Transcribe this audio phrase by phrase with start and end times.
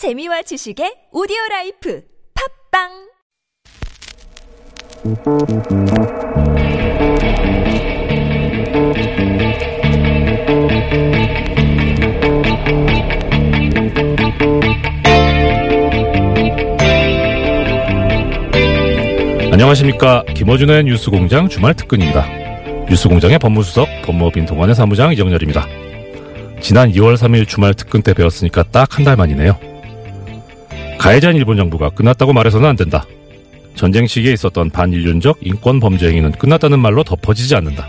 [0.00, 2.00] 재미와 지식의 오디오 life
[2.72, 2.88] 팟빵
[19.52, 20.24] 안녕하십니까.
[20.34, 22.26] 김어준의 뉴스공장 주말 특근입니다.
[22.88, 25.66] 뉴스공장의 법무수석 법무법인 동안의 사무장 이정렬입니다.
[26.62, 29.69] 지난 2월 3일 주말 특근 때 배웠으니까 딱 한 달 만이네요.
[31.00, 33.06] 가해자인 일본 정부가 끝났다고 말해서는 안 된다.
[33.74, 37.88] 전쟁 시기에 있었던 반인륜적 인권 범죄 행위는 끝났다는 말로 덮어지지 않는다.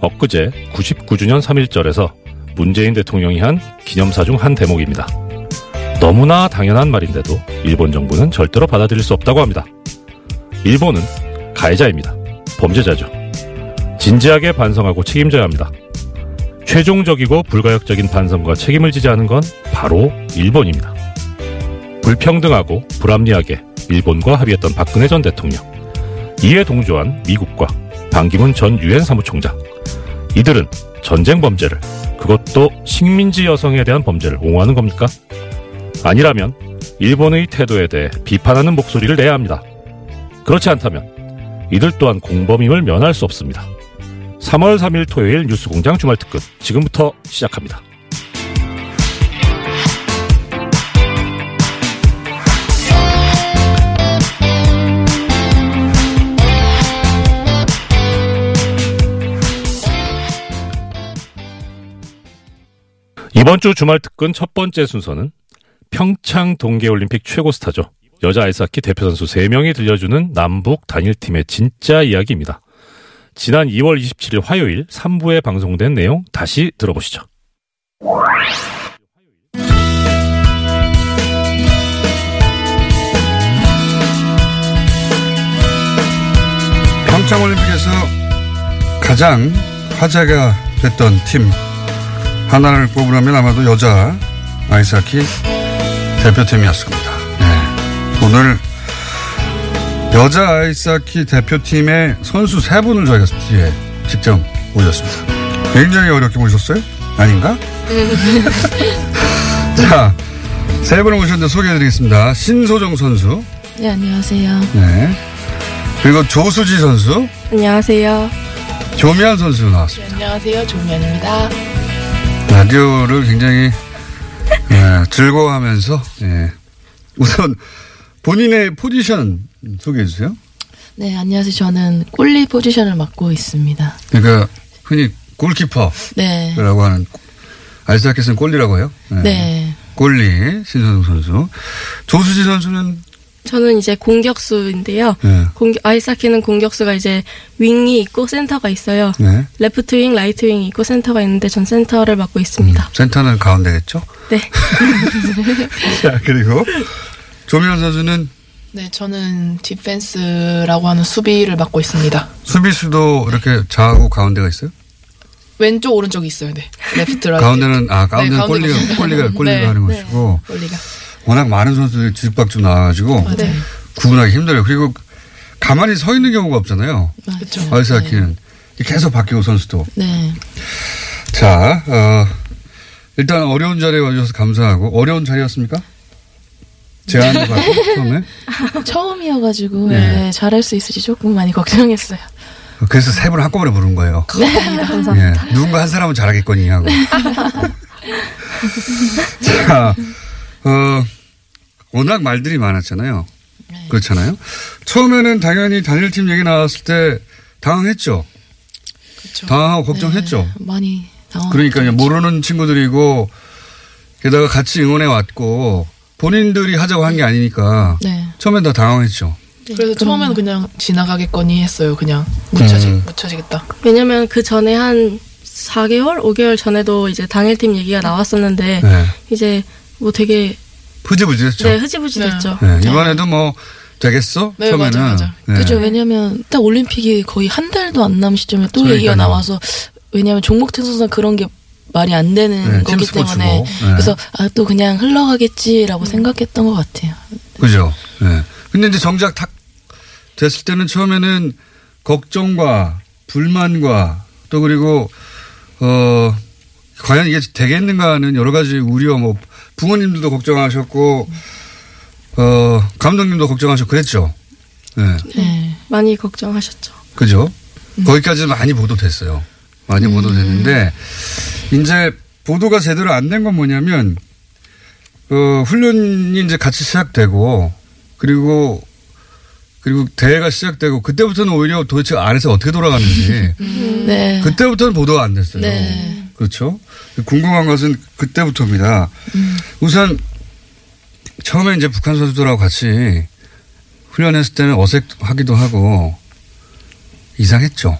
[0.00, 2.12] 엊그제 99주년 3.1절에서
[2.54, 5.06] 문재인 대통령이 한 기념사 중 한 대목입니다.
[6.00, 9.64] 너무나 당연한 말인데도 일본 정부는 절대로 받아들일 수 없다고 합니다.
[10.64, 11.00] 일본은
[11.54, 12.14] 가해자입니다.
[12.58, 13.10] 범죄자죠.
[13.98, 15.70] 진지하게 반성하고 책임져야 합니다.
[16.66, 19.40] 최종적이고 불가역적인 반성과 책임을 지지 않은 건
[19.72, 21.01] 바로 일본입니다.
[22.12, 25.62] 불평등하고 불합리하게 일본과 합의했던 박근혜 전 대통령.
[26.42, 27.66] 이에 동조한 미국과
[28.10, 29.58] 반기문 전 유엔 사무총장.
[30.36, 30.66] 이들은
[31.02, 31.80] 전쟁 범죄를,
[32.18, 35.06] 그것도 식민지 여성에 대한 범죄를 옹호하는 겁니까?
[36.04, 36.54] 아니라면
[36.98, 39.62] 일본의 태도에 대해 비판하는 목소리를 내야 합니다.
[40.44, 43.64] 그렇지 않다면 이들 또한 공범임을 면할 수 없습니다.
[44.40, 47.80] 3월 3일 토요일 뉴스공장 주말 특근 지금부터 시작합니다.
[63.52, 65.30] 이번 주 주말 특근 첫 번째 순서는
[65.90, 67.90] 평창 동계올림픽 최고 스타죠.
[68.22, 72.62] 여자 아이스하키 대표 선수 3명이 들려주는 남북 단일팀의 진짜 이야기입니다.
[73.34, 77.24] 지난 2월 27일 화요일 3부에 방송된 내용 다시 들어보시죠.
[87.06, 87.90] 평창올림픽에서
[89.02, 89.52] 가장
[89.98, 91.42] 화제가 됐던 팀
[92.52, 94.14] 하나를 뽑으라면 아마도 여자
[94.68, 95.22] 아이스하키
[96.22, 97.10] 대표팀이었을 겁니다.
[97.40, 98.26] 네.
[98.26, 98.58] 오늘
[100.12, 103.72] 여자 아이스하키 대표팀의 선수 세 분을 저희가 스튜디오에
[104.06, 104.38] 직접
[104.74, 105.72] 모셨습니다.
[105.72, 106.82] 굉장히 어렵게 모셨어요?
[107.16, 107.56] 아닌가?
[109.74, 110.14] 자,
[110.82, 112.34] 세 분을 모셨는데 소개해드리겠습니다.
[112.34, 113.42] 신소정 선수.
[113.78, 114.60] 네, 안녕하세요.
[114.74, 115.16] 네.
[116.02, 117.26] 그리고 조수지 선수.
[117.50, 118.30] 안녕하세요.
[118.96, 120.14] 조미안 선수 나왔습니다.
[120.16, 120.66] 안녕하세요.
[120.66, 121.48] 조미연입니다.
[122.52, 123.70] 라디오를 굉장히
[124.70, 126.52] 예, 즐거워하면서 예.
[127.16, 127.54] 우선
[128.22, 129.48] 본인의 포지션
[129.80, 130.36] 소개해 주세요.
[130.96, 131.52] 네, 안녕하세요.
[131.52, 133.94] 저는 골리 포지션을 맡고 있습니다.
[134.10, 134.48] 그러니까
[134.84, 136.54] 흔히 골키퍼라고 네.
[136.56, 137.06] 하는
[137.86, 138.92] 아이스하키에서는 골리라고 해요.
[139.12, 139.16] 예.
[139.16, 139.74] 네.
[139.94, 141.48] 골리 신선웅 선수.
[142.06, 143.02] 조수지 선수는
[143.44, 145.16] 저는 이제 공격수인데요.
[145.20, 145.44] 네.
[145.54, 147.22] 공격, 아이스하키는 공격수가 이제
[147.58, 149.12] 윙이 있고 센터가 있어요.
[149.18, 149.46] 네.
[149.58, 152.90] 레프트 윙, 라이트 윙이 있고 센터가 있는데 전 센터를 맡고 있습니다.
[152.94, 154.02] 센터는 가운데겠죠.
[154.30, 154.40] 네.
[156.02, 156.64] 자 그리고
[157.46, 158.28] 조미환 선수는
[158.74, 162.28] 네, 저는 디펜스라고 하는 수비를 맡고 있습니다.
[162.44, 164.70] 수비수도 이렇게 좌하고 가운데가 있어요.
[165.58, 166.54] 왼쪽 오른쪽이 있어요.
[166.54, 166.70] 네.
[166.96, 167.44] 레프트 라이트.
[167.44, 168.96] 가운데는 아 가운데는 네, goalie가.
[168.96, 169.94] goalie가 goalie가 네, 하는 네.
[170.02, 170.76] 것이고 goalie가.
[171.24, 173.52] 워낙 많은 선수들이 뒤박좀 나와가지고 맞아요.
[173.96, 174.64] 구분하기 힘들어요.
[174.64, 174.92] 그리고
[175.60, 177.12] 가만히 서 있는 경우가 없잖아요.
[177.38, 177.68] 그렇죠.
[177.70, 178.36] 아이스 하키는
[178.84, 179.86] 계속 바뀌고 선수도.
[179.94, 180.32] 네.
[181.32, 182.26] 자, 어,
[183.16, 185.80] 일단 어려운 자리에 와주셔서 감사하고 어려운 자리였습니까?
[187.06, 188.22] 제안도 받고 처음에.
[188.84, 189.98] 처음이어가지고 네.
[189.98, 192.18] 네, 잘할 수 있을지 조금 많이 걱정했어요.
[192.88, 194.26] 그래서 세 분을 한꺼번에 부른 거예요.
[195.16, 196.86] 예, 누군가 한 사람은 잘하겠거니 하고.
[199.40, 199.94] 자,
[200.64, 201.04] 어,
[201.92, 203.26] 워낙 말들이 많았잖아요.
[203.88, 204.36] 그렇잖아요.
[204.84, 207.18] 처음에는 당연히 단일팀 얘기 나왔을 때
[207.60, 208.24] 당황했죠.
[209.22, 209.46] 그렇죠.
[209.46, 210.38] 당황하고 걱정했죠.
[210.42, 211.50] 네, 많이 당황.
[211.50, 213.30] 그러니까 요 모르는 친구들이고
[214.22, 215.86] 게다가 같이 응원해 왔고
[216.18, 218.26] 본인들이 하자고 한 게 아니니까 네.
[218.38, 219.36] 처음엔 다 당황했죠.
[219.66, 221.94] 그래서 처음에는 그냥 지나가겠거니 했어요.
[221.96, 223.02] 그냥 묻혀지, 음.
[223.06, 223.64] 묻혀지겠다.
[223.84, 229.06] 왜냐면 그 전에 한 4개월, 5개월 전에도 이제 단일팀 얘기가 나왔었는데 네.
[229.30, 229.62] 이제
[230.02, 230.56] 뭐 되게
[231.04, 231.64] 흐지부지했죠.
[231.68, 232.58] 네, 흐지부지 됐죠.
[232.60, 233.54] 네, 이번에도 뭐
[233.98, 234.52] 되겠어?
[234.56, 234.98] 네, 처음에는.
[235.00, 235.34] 맞아, 맞아.
[235.46, 235.54] 네.
[235.54, 235.76] 그죠.
[235.76, 238.94] 왜냐면 딱 올림픽이 거의 한 달도 안 남은 시점에 또 그러니까요.
[238.96, 239.58] 얘기가 나와서
[240.12, 241.46] 왜냐면 종목팀 선수는 그런 게
[241.92, 243.12] 말이 안 되는 네, 팀 거기.
[243.12, 243.64] 때문에 네.
[243.92, 247.14] 그래서 아 또 그냥 흘러가겠지라고 생각했던 것 같아요.
[247.60, 247.92] 그죠.
[248.20, 248.42] 네.
[248.70, 249.50] 근데 이제 정작 탁
[250.36, 251.52] 됐을 때는 처음에는
[252.04, 255.10] 걱정과 불만과 또 그리고
[255.80, 256.34] 어
[257.00, 259.36] 과연 이게 되겠는가 하는 여러 가지 우려 뭐
[259.86, 261.28] 부모님들도 걱정하셨고,
[262.36, 264.32] 어, 감독님도 걱정하셨고 그랬죠.
[264.96, 265.16] 네.
[265.34, 265.76] 네.
[265.88, 266.92] 많이 걱정하셨죠.
[267.16, 267.52] 그죠?
[268.06, 269.42] 거기까지 많이 보도됐어요.
[269.88, 270.92] 많이 보도됐는데,
[271.72, 272.12] 이제
[272.44, 274.16] 보도가 제대로 안 된 건 뭐냐면,
[275.30, 277.72] 어, 훈련이 이제 같이 시작되고,
[278.18, 278.82] 그리고,
[279.80, 283.52] 그리고 대회가 시작되고, 그때부터는 오히려 도대체 안에서 어떻게 돌아가는지,
[284.06, 284.40] 네.
[284.44, 285.60] 그때부터는 보도가 안 됐어요.
[285.60, 286.28] 네.
[286.36, 286.78] 그렇죠?
[287.24, 289.08] 궁금한 것은 그때부터입니다.
[289.80, 290.18] 우선,
[291.44, 293.24] 처음에 이제 북한 선수들하고 같이
[294.10, 296.14] 훈련했을 때는 어색하기도 하고,
[297.38, 297.98] 이상했죠.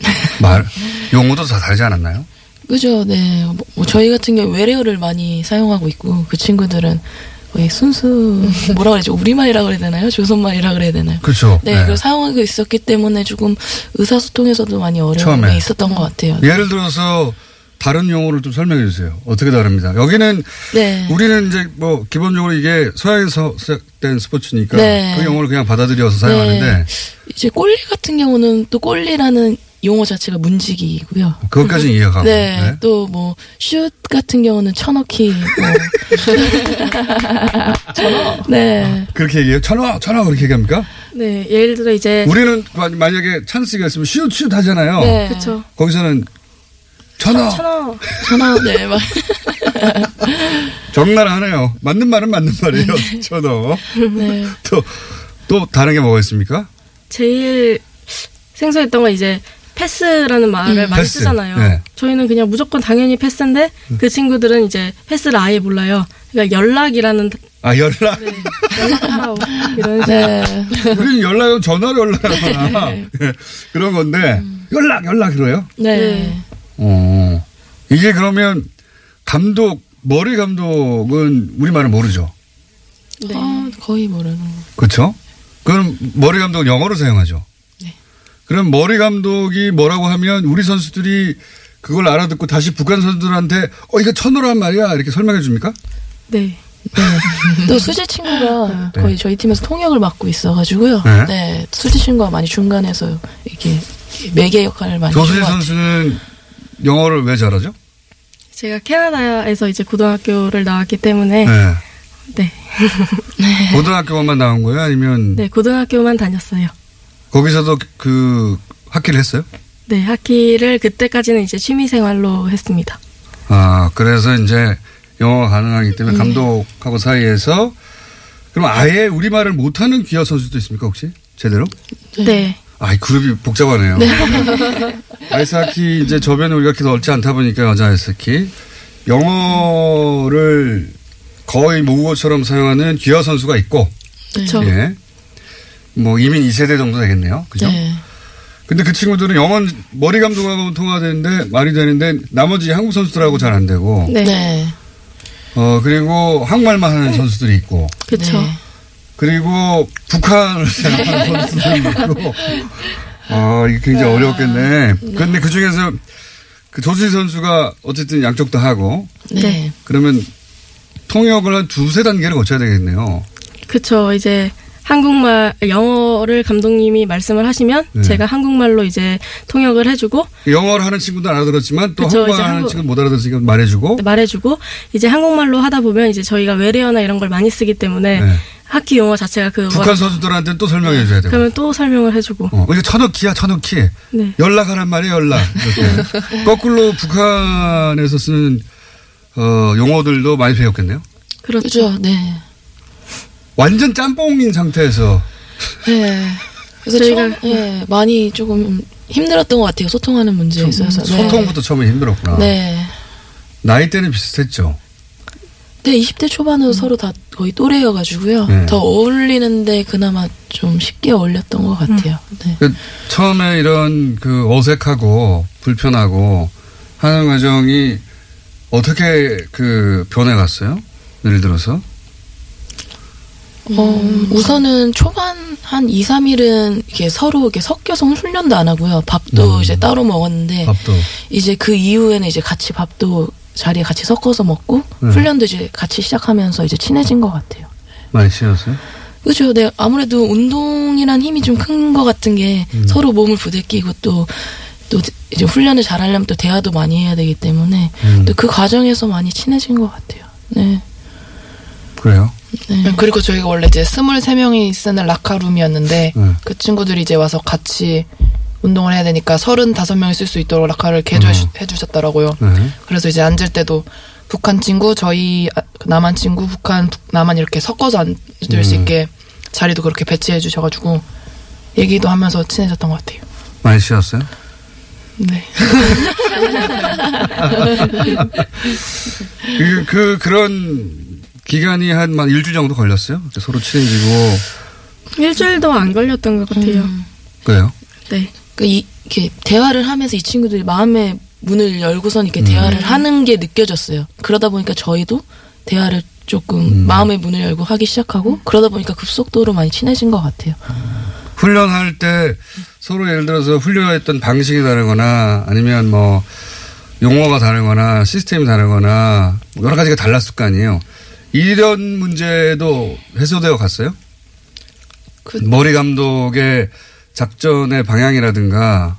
[0.40, 0.66] 말,
[1.12, 2.24] 용어도 다 다르지 않았나요?
[2.68, 3.44] 그죠, 네.
[3.44, 7.00] 뭐, 뭐 저희 같은 경우 외래어를 많이 사용하고 있고, 그 친구들은
[7.52, 8.06] 거의 순수,
[8.76, 9.12] 뭐라 그러죠?
[9.14, 10.08] 우리말이라 그래야 되나요?
[10.10, 11.18] 조선말이라 그래야 되나요?
[11.20, 11.60] 그렇죠.
[11.64, 13.56] 네, 그걸 사용하고 있었기 때문에 조금
[13.94, 15.56] 의사소통에서도 많이 어려움이 처음에.
[15.56, 16.38] 있었던 것 같아요.
[16.42, 17.32] 예를 들어서
[17.80, 19.18] 다른 용어를 좀 설명해 주세요.
[19.24, 19.94] 어떻게 다릅니다.
[19.96, 20.42] 여기는
[20.74, 21.08] 네.
[21.10, 25.14] 우리는 이제 뭐 기본적으로 이게 서양에서 시작된 스포츠니까 네.
[25.18, 26.84] 그 용어를 그냥 받아들여서 사용하는데
[27.30, 31.36] 이제 꼴리 같은 경우는 또 꼴리라는 용어 자체가 문지기이고요.
[31.48, 32.22] 그것까지는 이해가고.
[32.24, 32.76] 네, 네.
[32.80, 35.30] 또뭐 슛 같은 경우는 쳐넣기.
[35.32, 35.40] 뭐.
[38.48, 39.06] 네.
[39.14, 39.60] 그렇게 얘기해요.
[39.62, 40.84] 천화, 천화 그렇게 얘기합니까?
[41.14, 45.00] 네, 예를 들어 이제 우리는 마- 만약에 찬스가 있으면 슛, 슛 하잖아요.
[45.00, 45.28] 네.
[45.32, 45.64] 그쵸.
[45.76, 46.24] 거기서는
[47.20, 47.48] 천하.
[47.50, 47.94] 천하
[48.26, 48.98] 천하, 네, 막.
[50.92, 51.74] 적나라하네요.
[51.82, 52.86] 맞는 말은 맞는 말이에요.
[53.22, 53.76] 천하.
[54.16, 54.46] 네.
[54.64, 54.82] 또,
[55.48, 56.66] 또 다른 게 뭐가 있습니까?
[57.08, 57.78] 제일
[58.54, 59.40] 생소했던 건 이제
[59.74, 61.18] 패스라는 말을 많이 패스.
[61.18, 61.56] 쓰잖아요.
[61.58, 61.80] 네.
[61.96, 66.06] 저희는 그냥 무조건 당연히 패스인데 그 친구들은 이제 패스를 아예 몰라요.
[66.32, 67.30] 그러니까 연락이라는
[67.62, 68.20] 아, 연락.
[68.78, 69.36] 연락하오
[69.76, 70.66] 이런 식으로 네.
[70.96, 73.32] 우리는 연락은 전화로 연락하거나 예,
[73.72, 74.42] 그런 건데
[74.72, 75.66] 연락 연락 그래요?
[75.76, 76.38] 네.
[76.80, 76.86] 네.
[76.86, 77.44] 어
[77.90, 78.64] 이게 그러면
[79.24, 82.32] 감독 머리 감독은 우리 말을 모르죠,
[83.28, 83.34] 네.
[83.36, 84.38] 아, 거의 모르는.
[84.76, 85.14] 그렇죠?
[85.62, 87.44] 그럼 머리 감독은 영어로 사용하죠.
[87.82, 87.94] 네.
[88.46, 91.36] 그럼 머리 감독이 뭐라고 하면 우리 선수들이
[91.80, 95.72] 그걸 알아듣고 다시 북한 선수들한테 어 이거 천호란 말이야 이렇게 설명해 줍니까?
[96.28, 96.56] 네.
[97.68, 101.02] 또 수지 친구가 거의 저희 팀에서 통역을 맡고 있어가지고요.
[101.04, 101.24] 네.
[101.26, 101.66] 네.
[101.70, 103.78] 수지 친구가 많이 중간에서 이렇게
[104.34, 105.44] 매개 역할을 많이 같아요.
[105.44, 106.18] 선수는
[106.84, 107.74] 영어를 왜 잘하죠?
[108.52, 111.46] 제가 캐나다에서 이제 고등학교를 나왔기 때문에
[112.36, 112.52] 네.
[113.38, 113.72] 네.
[113.72, 114.80] 고등학교만 나온 거예요?
[114.80, 116.68] 아니면 네, 고등학교만 다녔어요.
[117.30, 119.44] 거기서도 그 학기를 했어요?
[119.86, 122.98] 네, 학기를 그때까지는 이제 취미 생활로 했습니다.
[123.48, 124.76] 아, 그래서 이제
[125.20, 127.74] 영어가 가능하기 때문에 감독하고 사이에서
[128.52, 131.10] 그럼 아예 우리말을 못하는 기아 선수도 있습니까, 혹시?
[131.36, 131.66] 제대로?
[132.18, 132.56] 네.
[132.80, 133.98] 아, 이 그룹이 복잡하네요.
[135.30, 138.48] 아이스하키 이제 저변에 우리가 이렇게 넓지 않다 보니까 여자 아이스하키
[139.06, 140.90] 영어를
[141.46, 143.88] 거의 모국어처럼 사용하는 기아 선수가 있고,
[144.34, 144.64] 그렇죠.
[144.64, 144.94] 예.
[145.94, 147.46] 뭐 이민 2세대 정도 되겠네요.
[147.50, 147.66] 그죠?
[147.66, 147.92] 네.
[148.66, 149.60] 근데 그 친구들은 영어
[149.90, 154.22] 머리 감독하고 통화되는데 말이 되는데 나머지 한국 선수들하고 잘 안 되고 네.
[154.22, 154.68] 네.
[155.56, 158.40] 어 그리고 한국말만 하는 선수들이 있고 그렇죠.
[158.40, 158.48] 네.
[159.20, 162.34] 그리고 북한을 생각하는 선수들이 있고
[163.28, 164.94] 아 이게 굉장히 어려웠겠네.
[165.14, 165.92] 그런데 그 중에서
[166.70, 169.72] 그 조지 선수가 어쨌든 양쪽 다 하고 네.
[169.84, 170.24] 그러면
[171.08, 173.22] 통역을 한 두세 단계를 거쳐야 되겠네요.
[173.66, 174.14] 그렇죠.
[174.14, 174.50] 이제
[174.84, 178.02] 한국말 영어를 감독님이 말씀을 하시면 네.
[178.02, 179.18] 제가 한국말로 이제
[179.48, 183.98] 통역을 해주고 영어를 하는 친구도 알아들었지만 또 그쵸, 한국말 하는 한국- 친구는 못 알아들으니까 말해주고
[184.02, 184.58] 말해주고
[184.94, 188.32] 이제 한국말로 하다 보면 이제 저희가 외래어나 이런 걸 많이 쓰기 때문에 네.
[188.70, 191.30] 학기 용어 자체가 그 북한 선수들한테는 또 설명해 줘야 되고.
[191.30, 193.76] 그러면 또 설명을 해주고 어, 이게 천억키야, 천억키.
[194.12, 194.32] 네.
[194.38, 195.42] 연락하란 말이에요, 연락.
[195.56, 196.44] 이렇게.
[196.44, 198.60] 거꾸로 북한에서 쓰는,
[199.36, 201.02] 어, 용어들도 많이 배웠겠네요.
[201.42, 201.62] 그렇죠.
[201.64, 201.98] 그죠.
[202.00, 202.34] 네.
[203.56, 205.20] 완전 짬뽕인 상태에서.
[205.86, 206.30] 네.
[206.84, 209.88] 그래서 저희가- 처음, 예, 많이 조금 힘들었던 것 같아요.
[209.88, 211.02] 소통하는 문제에 있어서.
[211.02, 211.22] 네.
[211.24, 212.38] 소통부터 처음에 힘들었구나.
[212.38, 212.86] 네.
[213.62, 214.78] 나이 때는 비슷했죠.
[215.82, 218.46] 네, 20대 초반으로 서로 다 거의 또래여가지고요.
[218.46, 218.66] 네.
[218.66, 222.18] 더 어울리는데 그나마 좀 쉽게 어울렸던 것 같아요.
[222.44, 222.56] 네.
[222.58, 222.74] 그
[223.08, 226.50] 처음에 이런 그 어색하고 불편하고
[226.98, 227.96] 하는 과정이
[228.70, 230.78] 어떻게 그 변해갔어요?
[231.24, 231.80] 예를 들어서.
[233.76, 239.02] 어, 우선은 초반 한 2, 3일은 이렇게 서로 이렇게 섞여서 훈련도 안 하고요.
[239.06, 239.62] 밥도 음.
[239.62, 240.92] 이제 따로 먹었는데 밥도.
[241.30, 243.28] 이제 그 이후에는 이제 같이 밥도
[243.60, 245.10] 자리에 같이 섞어서 먹고 네.
[245.10, 247.66] 훈련도 이제 같이 시작하면서 이제 친해진 것 같아요.
[248.10, 248.74] 많이 쉬었어요?
[249.22, 249.52] 그죠.
[249.52, 249.70] 네.
[249.76, 252.86] 아무래도 운동이란 힘이 좀 큰 것 같은 게 음.
[252.88, 254.26] 서로 몸을 부대끼고 또,
[254.88, 255.00] 또
[255.30, 258.24] 이제 훈련을 잘하려면 또 대화도 많이 해야 되기 때문에 음.
[258.26, 260.24] 또그 과정에서 많이 친해진 것 같아요.
[260.48, 260.80] 네.
[261.96, 262.30] 그래요?
[262.68, 262.92] 네.
[262.96, 266.32] 그리고 저희가 원래 이제 23명이 쓰는 라카룸이었는데 네.
[266.44, 268.06] 그 친구들이 이제 와서 같이
[268.62, 271.66] 운동을 해야 되니까 35명이 쓸 수 있도록 라카를 개조해 음.
[271.66, 272.36] 주셨더라고요.
[272.40, 272.70] 네.
[272.86, 273.84] 그래서 이제 앉을 때도
[274.28, 278.80] 북한 친구, 저희 아, 그 남한 친구, 북한, 북- 남한 이렇게 섞어서 앉을 수 음.
[278.80, 279.08] 있게
[279.52, 281.00] 자리도 그렇게 배치해 주셔가지고
[281.78, 283.22] 얘기도 하면서 친해졌던 것 같아요.
[283.62, 284.22] 많이 쉬었어요?
[285.16, 285.44] 네.
[289.58, 293.20] 그, 그, 그런 기간이 한, 만 일주일 정도 걸렸어요?
[293.38, 294.38] 서로 친해지고.
[295.18, 296.88] 일주일도 안 걸렸던 것 같아요.
[297.44, 297.72] 그래요?
[298.10, 298.30] 네.
[298.60, 302.44] 그 이, 이렇게 대화를 하면서 이 친구들이 마음의 문을 열고선 이렇게 음.
[302.44, 304.06] 대화를 하는 게 느껴졌어요.
[304.20, 305.22] 그러다 보니까 저희도
[305.64, 306.86] 대화를 조금 음.
[306.86, 310.54] 마음의 문을 열고 하기 시작하고 그러다 보니까 급속도로 많이 친해진 것 같아요.
[311.36, 312.34] 훈련할 때
[312.80, 316.22] 서로 예를 들어서 훈련했던 방식이 다르거나 아니면 뭐
[317.00, 320.80] 용어가 다르거나 시스템이 다르거나 여러 가지가 달랐을 거 아니에요.
[321.32, 323.94] 이런 문제도 해소되어 갔어요?
[325.24, 326.68] 그- 머리 감독의
[327.12, 328.96] 작전의 방향이라든가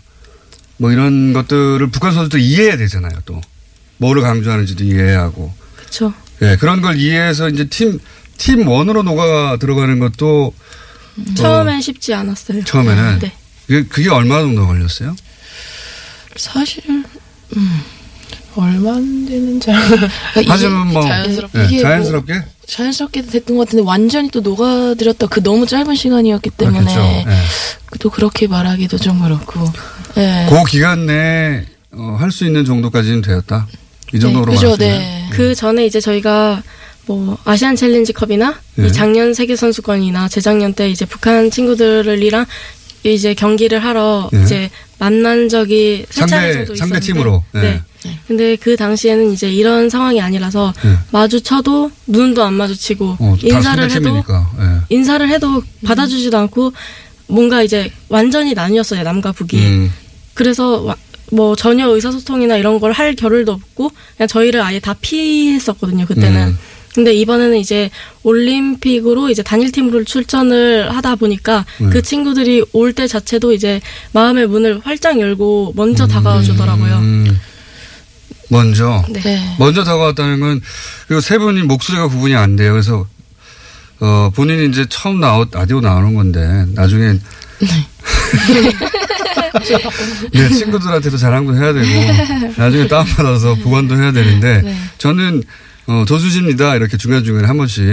[0.77, 3.11] 뭐 이런 것들을 북한 선수도 이해해야 되잖아요.
[3.25, 3.39] 또
[3.97, 6.13] 뭐를 강조하는지도 이해해야 하고 그렇죠.
[6.41, 7.99] 예, 그런 걸 이해해서 이제 팀,
[8.37, 10.53] 팀 원으로 녹아 들어가는 것도
[11.35, 12.63] 처음엔 쉽지 않았어요.
[12.63, 13.33] 처음에는 네.
[13.67, 15.15] 그게, 그게 얼마 정도 걸렸어요?
[16.35, 16.83] 사실
[18.55, 19.75] 얼마 안 되는 잘.
[20.37, 21.59] 이게 하지만 뭐 자연스럽게.
[21.59, 26.49] 예, 이게 뭐 자연스럽게 자연스럽게 됐던 것 같은데 완전히 또 녹아들었다 그 너무 짧은 시간이었기
[26.51, 27.01] 때문에 그렇겠죠.
[27.01, 27.35] 예.
[27.99, 29.61] 또 그렇게 말하기도 좀 그렇고.
[30.17, 30.47] 예.
[30.49, 33.67] 그 기간 내에 어, 할 수 있는 정도까지는 되었다.
[34.13, 35.27] 이 정도로 네, 그죠, 네.
[35.31, 36.61] 그 전에 이제 저희가
[37.05, 38.87] 뭐 아시안 챌린지컵이나 네.
[38.87, 42.45] 이 작년 세계 선수권이나 재작년 때 이제 북한 친구들이랑
[43.03, 44.43] 이제 경기를 하러 네.
[44.43, 47.43] 이제 만난 적이 세 차례 상대 정도 상대 있었는데 팀으로.
[47.53, 47.81] 네.
[48.03, 48.19] 네.
[48.27, 50.95] 근데 그 당시에는 이제 이런 상황이 아니라서 네.
[51.11, 54.51] 마주쳐도 눈도 안 마주치고 어, 다 인사를 해도 팀이니까.
[54.59, 54.95] 예.
[54.95, 56.73] 인사를 해도 받아주지도 않고
[57.27, 59.91] 뭔가 이제 완전히 나뉘었어요 남과 북이 음.
[60.33, 60.95] 그래서 와-
[61.31, 66.57] 뭐 전혀 의사소통이나 이런 걸 할 겨를도 없고 그냥 저희를 아예 다 피했었거든요 그때는 음.
[66.93, 67.89] 근데 이번에는 이제
[68.23, 71.89] 올림픽으로 이제 단일팀으로 출전을 하다 보니까 네.
[71.89, 73.79] 그 친구들이 올 때 자체도 이제
[74.11, 76.97] 마음의 문을 활짝 열고 먼저 다가와 주더라고요.
[76.97, 77.39] 음.
[78.49, 79.55] 먼저 네.
[79.59, 80.61] 먼저 다가왔다는 건
[81.07, 82.73] 그리고 세 분이 목소리가 구분이 안 돼요.
[82.73, 83.07] 그래서
[84.01, 87.21] 어 본인이 이제 처음 나오 라디오 나오는 건데 나중엔
[90.33, 91.87] 네, 친구들한테도 자랑도 해야 되고
[92.57, 94.75] 나중에 다운받아서 보관도 해야 되는데 네.
[94.97, 95.43] 저는
[95.87, 97.83] 어, 도수지입니다 이렇게 중간중간에 한 번씩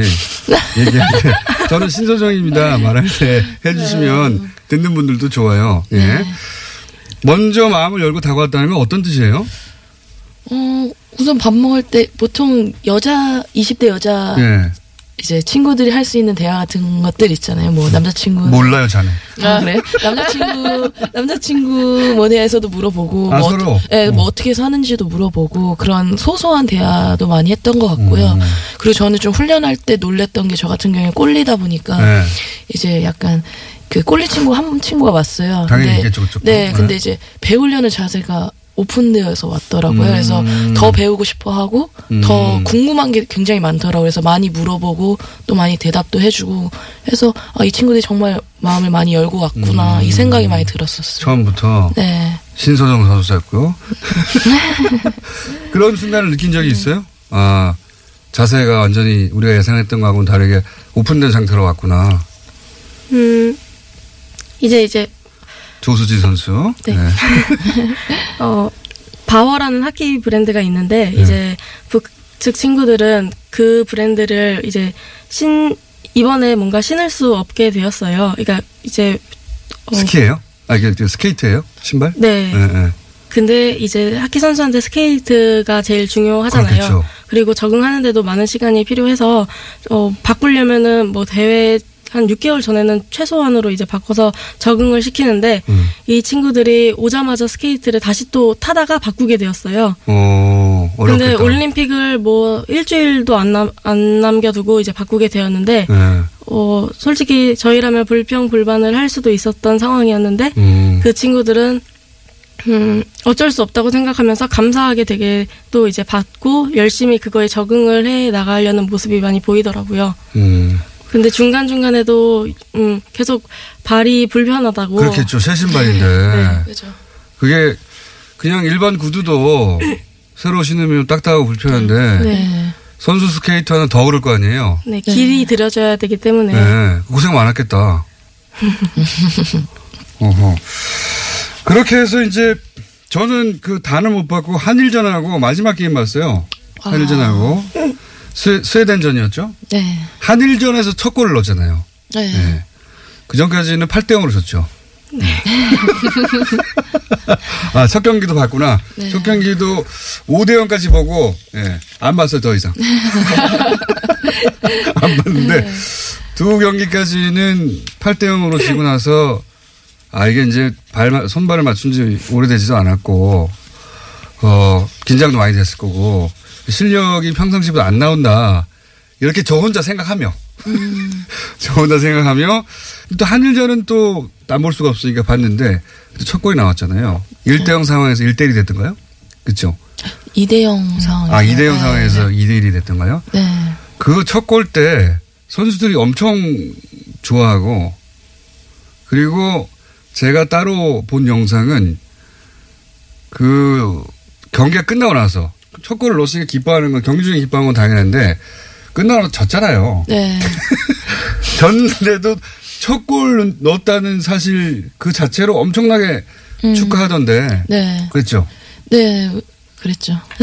[0.78, 1.32] 얘기할 때
[1.68, 5.84] 저는 신소정입니다 말할 때 해주시면 듣는 분들도 좋아요.
[5.92, 5.96] 예.
[5.98, 6.24] 네.
[7.24, 9.46] 먼저 마음을 열고 다가왔다는 건 어떤 뜻이에요?
[10.50, 14.70] 어, 우선 밥 먹을 때 보통 여자 20대 여자 예.
[15.20, 17.72] 이제 친구들이 할 수 있는 대화 같은 것들 있잖아요.
[17.72, 19.08] 뭐 남자친구 몰라요, 자네.
[19.42, 19.78] 아, 그래?
[20.02, 23.70] 남자친구, 남자친구 뭐 대해서도 물어보고, 아, 뭐, 서로?
[23.72, 24.26] 어, 예, 뭐 어.
[24.28, 28.32] 어떻게 사는지도 물어보고, 그런 소소한 대화도 많이 했던 것 같고요.
[28.32, 28.40] 음.
[28.78, 32.22] 그리고 저는 좀 훈련할 때 놀랬던 게 저 같은 경우에 꼴리다 보니까, 네.
[32.72, 33.42] 이제 약간,
[33.88, 35.66] 그 꼴리 친구 한 친구가 왔어요.
[35.68, 36.42] 당연히 근데- 있겠죠, 그쪽.
[36.44, 36.72] 네, 네.
[36.72, 40.02] 근데 이제 배우려는 자세가 오픈되어서 왔더라고요.
[40.02, 40.06] 음.
[40.06, 40.44] 그래서
[40.74, 42.20] 더 배우고 싶어 하고, 음.
[42.20, 44.04] 더 궁금한 게 굉장히 많더라고요.
[44.04, 45.18] 그래서 많이 물어보고,
[45.48, 46.70] 또 많이 대답도 해주고,
[47.10, 50.04] 해서, 아, 이 친구들이 정말 마음을 많이 열고 왔구나, 음.
[50.04, 51.24] 이 생각이 많이 들었었어요.
[51.24, 52.38] 처음부터 네.
[52.54, 53.74] 신소정 선수였고
[55.70, 57.04] 그런 순간을 느낀 적이 있어요?
[57.30, 57.74] 아
[58.32, 60.62] 자세가 완전히 우리가 예상했던 거하고는 다르게
[60.94, 62.20] 오픈된 상태로 왔구나.
[63.12, 63.56] 음,
[64.60, 65.06] 이제 이제
[65.80, 66.74] 조수지 선수.
[66.86, 66.96] 네.
[68.40, 68.70] 어
[69.26, 71.22] Bauer라는 하키 브랜드가 있는데 네.
[71.22, 71.56] 이제
[71.88, 74.92] 북측 친구들은 그 브랜드를 이제
[75.28, 75.76] 신
[76.14, 78.34] 이번에 뭔가 신을 수 없게 되었어요.
[78.36, 79.18] 그러니까 이제
[79.86, 80.40] 어, 스키예요?
[80.66, 81.64] 아 이게 그 스케이트예요?
[81.80, 82.12] 신발?
[82.16, 82.52] 네.
[82.52, 82.92] 네, 네.
[83.28, 86.66] 근데 이제 하키 선수한테 스케이트가 제일 중요하잖아요.
[86.66, 87.04] 그렇겠죠.
[87.26, 89.46] 그리고 적응하는데도 많은 시간이 필요해서
[89.90, 91.78] 어 바꾸려면은 뭐 대회
[92.10, 95.84] 한 6개월 전에는 최소한으로 이제 바꿔서 적응을 시키는데 음.
[96.06, 99.96] 이 친구들이 오자마자 스케이트를 다시 또 타다가 바꾸게 되었어요.
[100.06, 101.30] 어 어렵겠다.
[101.30, 106.20] 근데 올림픽을 뭐 일주일도 안, 남, 안 남겨두고 이제 바꾸게 되었는데 네.
[106.46, 111.00] 어 솔직히 저희라면 불평불만을 할 수도 있었던 상황이었는데 음.
[111.02, 111.80] 그 친구들은
[112.66, 118.86] 음, 어쩔 수 없다고 생각하면서 감사하게 되게 또 이제 받고 열심히 그거에 적응을 해 나가려는
[118.86, 120.14] 모습이 많이 보이더라고요.
[120.36, 120.78] 음.
[121.10, 123.48] 근데 중간중간에도 음, 계속
[123.84, 124.96] 발이 불편하다고.
[124.96, 125.38] 그렇겠죠.
[125.38, 126.62] 새 신발인데 네.
[126.64, 126.86] 그죠.
[127.38, 127.76] 그게
[128.36, 129.80] 그냥 일반 구두도
[130.36, 132.18] 새로 신으면 딱딱하고 불편한데 네.
[132.22, 132.74] 네.
[132.98, 134.80] 선수 스케이터는 더 그럴 거 아니에요.
[134.86, 136.98] 네, 길이 들여져야 되기 때문에 네.
[137.06, 138.04] 고생 많았겠다.
[140.20, 140.56] 어허.
[141.64, 142.54] 그렇게 해서 이제
[143.08, 146.44] 저는 그 단을 못 받고 한일전하고 마지막 게임 봤어요.
[146.80, 147.64] 한일전하고
[148.38, 149.52] 스, 스웨덴전이었죠.
[149.70, 149.98] 네.
[150.20, 151.84] 한일전에서 첫 골을 넣었잖아요.
[152.14, 152.32] 네.
[152.32, 152.64] 네.
[153.26, 154.64] 그 전까지는 8대 0으로 졌죠.
[157.74, 158.80] 아, 첫 경기도 봤구나.
[158.94, 159.10] 네.
[159.10, 159.84] 첫 경기도
[160.28, 162.72] 5대 0까지 보고, 예, 안 봤어요, 더 이상.
[164.94, 165.72] 안 봤는데, 네.
[166.36, 169.42] 두 경기까지는 8대 0으로 지고 나서,
[170.12, 173.50] 아, 이게 이제 발, 손발을 맞춘 지 오래되지도 않았고,
[174.42, 176.30] 어, 긴장도 많이 됐을 거고,
[176.68, 178.66] 실력이 평상시보다 안 나온다.
[179.20, 180.32] 이렇게 저 혼자 생각하며,
[181.58, 182.64] 저 혼자 생각하며,
[183.18, 185.82] 또 한일전은 또 안 볼 수가 없으니까 봤는데,
[186.18, 187.22] 또첫 골이 나왔잖아요.
[187.46, 188.96] 1대0 상황에서 1대1이 됐던가요?
[189.44, 189.76] 그쵸?
[190.36, 191.32] 2대0 상황.
[191.34, 193.22] 아, 2대0 상황에서 2대1이 됐던가요?
[193.32, 193.72] 네.
[193.98, 196.36] 그 첫 골 때 선수들이 엄청
[197.22, 197.94] 좋아하고
[199.06, 199.68] 그리고
[200.14, 201.98] 제가 따로 본 영상은
[203.30, 204.02] 그
[204.52, 208.38] 경기가 끝나고 나서 첫 골을 넣었으니까 기뻐하는 건 경기 중에 기뻐하는 건 당연한데
[208.92, 210.04] 끝나고 나서 졌잖아요.
[210.08, 210.38] 네.
[211.58, 212.36] 졌는데도
[212.80, 216.24] 첫 골 넣었다는 사실 그 자체로 엄청나게
[216.64, 216.74] 음.
[216.74, 218.08] 축하하던데 네.
[218.12, 218.46] 그랬죠.
[218.90, 219.30] 네.
[219.80, 220.18] 그랬죠.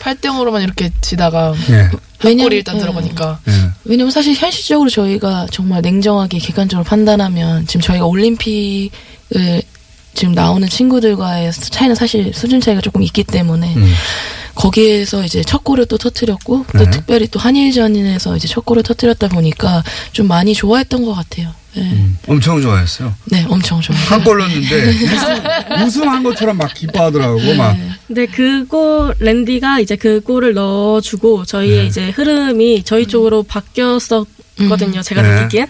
[0.00, 1.74] 8대 0으로만 이렇게 지다가 예.
[1.82, 1.90] 한
[2.24, 2.80] 왜냐면- 골이 일단 예.
[2.80, 3.52] 들어가니까 예.
[3.84, 9.62] 왜냐면 사실 현실적으로 저희가 정말 냉정하게 객관적으로 판단하면 지금 저희가 올림픽을
[10.18, 13.94] 지금 나오는 친구들과의 차이는 사실 수준 차이가 조금 있기 때문에 음.
[14.56, 16.90] 거기에서 이제 첫 골을 또 터뜨렸고 또 네.
[16.90, 21.54] 특별히 또 한일전에서 이제 첫 골을 터뜨렸다 보니까 좀 많이 좋아했던 것 같아요.
[21.76, 22.18] 네, 음.
[22.26, 23.14] 엄청 좋아했어요.
[23.26, 24.00] 네 엄청 좋아요.
[24.08, 24.88] 한골 넣었는데
[25.86, 27.76] 우승, 우승한 것처럼 막 기뻐하더라고 막.
[28.08, 31.86] 근데 그골 랜디가 이제 그 골을 넣어주고 저희의 네.
[31.86, 35.00] 이제 흐름이 저희 쪽으로 바뀌었었거든요.
[35.00, 35.42] 제가 네.
[35.42, 35.68] 느끼기엔.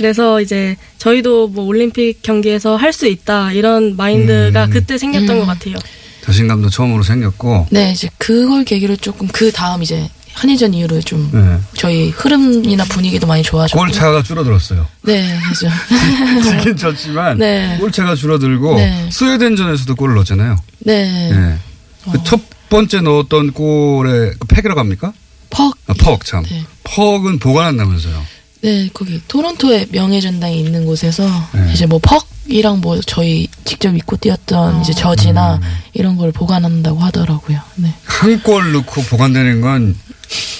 [0.00, 0.02] 네.
[0.02, 4.70] 그래서 이제 저희도 뭐 올림픽 경기에서 할 수 있다 이런 마인드가 음.
[4.70, 5.76] 그때 생겼던 것 같아요.
[6.24, 7.68] 자신감도 처음으로 생겼고.
[7.70, 11.58] 네 이제 그걸 계기로 조금 그 다음 이제 한일전 이후로 좀 네.
[11.74, 14.86] 저희 흐름이나 분위기도 많이 좋아졌고 골 차가 줄어들었어요.
[15.02, 15.68] 네 그죠.
[16.58, 17.76] 지긴 졌지만 네.
[17.78, 19.08] 골 차가 줄어들고 네.
[19.12, 20.56] 스웨덴전에서도 골을 넣었잖아요.
[20.80, 21.30] 네.
[21.30, 21.58] 네.
[22.12, 25.12] 그첫 번째 넣었던 골에 그 팩이라고 합니까?
[25.50, 25.76] 퍽.
[25.86, 26.42] 아, 퍽 참.
[26.44, 26.64] 네.
[26.84, 28.24] 퍽은 보관한다면서요.
[28.62, 31.70] 네, 거기 토론토의 명예전당이 있는 곳에서 네.
[31.72, 35.60] 이제 뭐 퍽이랑 뭐 저희 직접 입고 뛰었던 이제 저지나 음.
[35.94, 37.58] 이런 걸 보관한다고 하더라고요.
[37.76, 37.94] 네.
[38.04, 39.96] 한 골 넣고 보관되는 건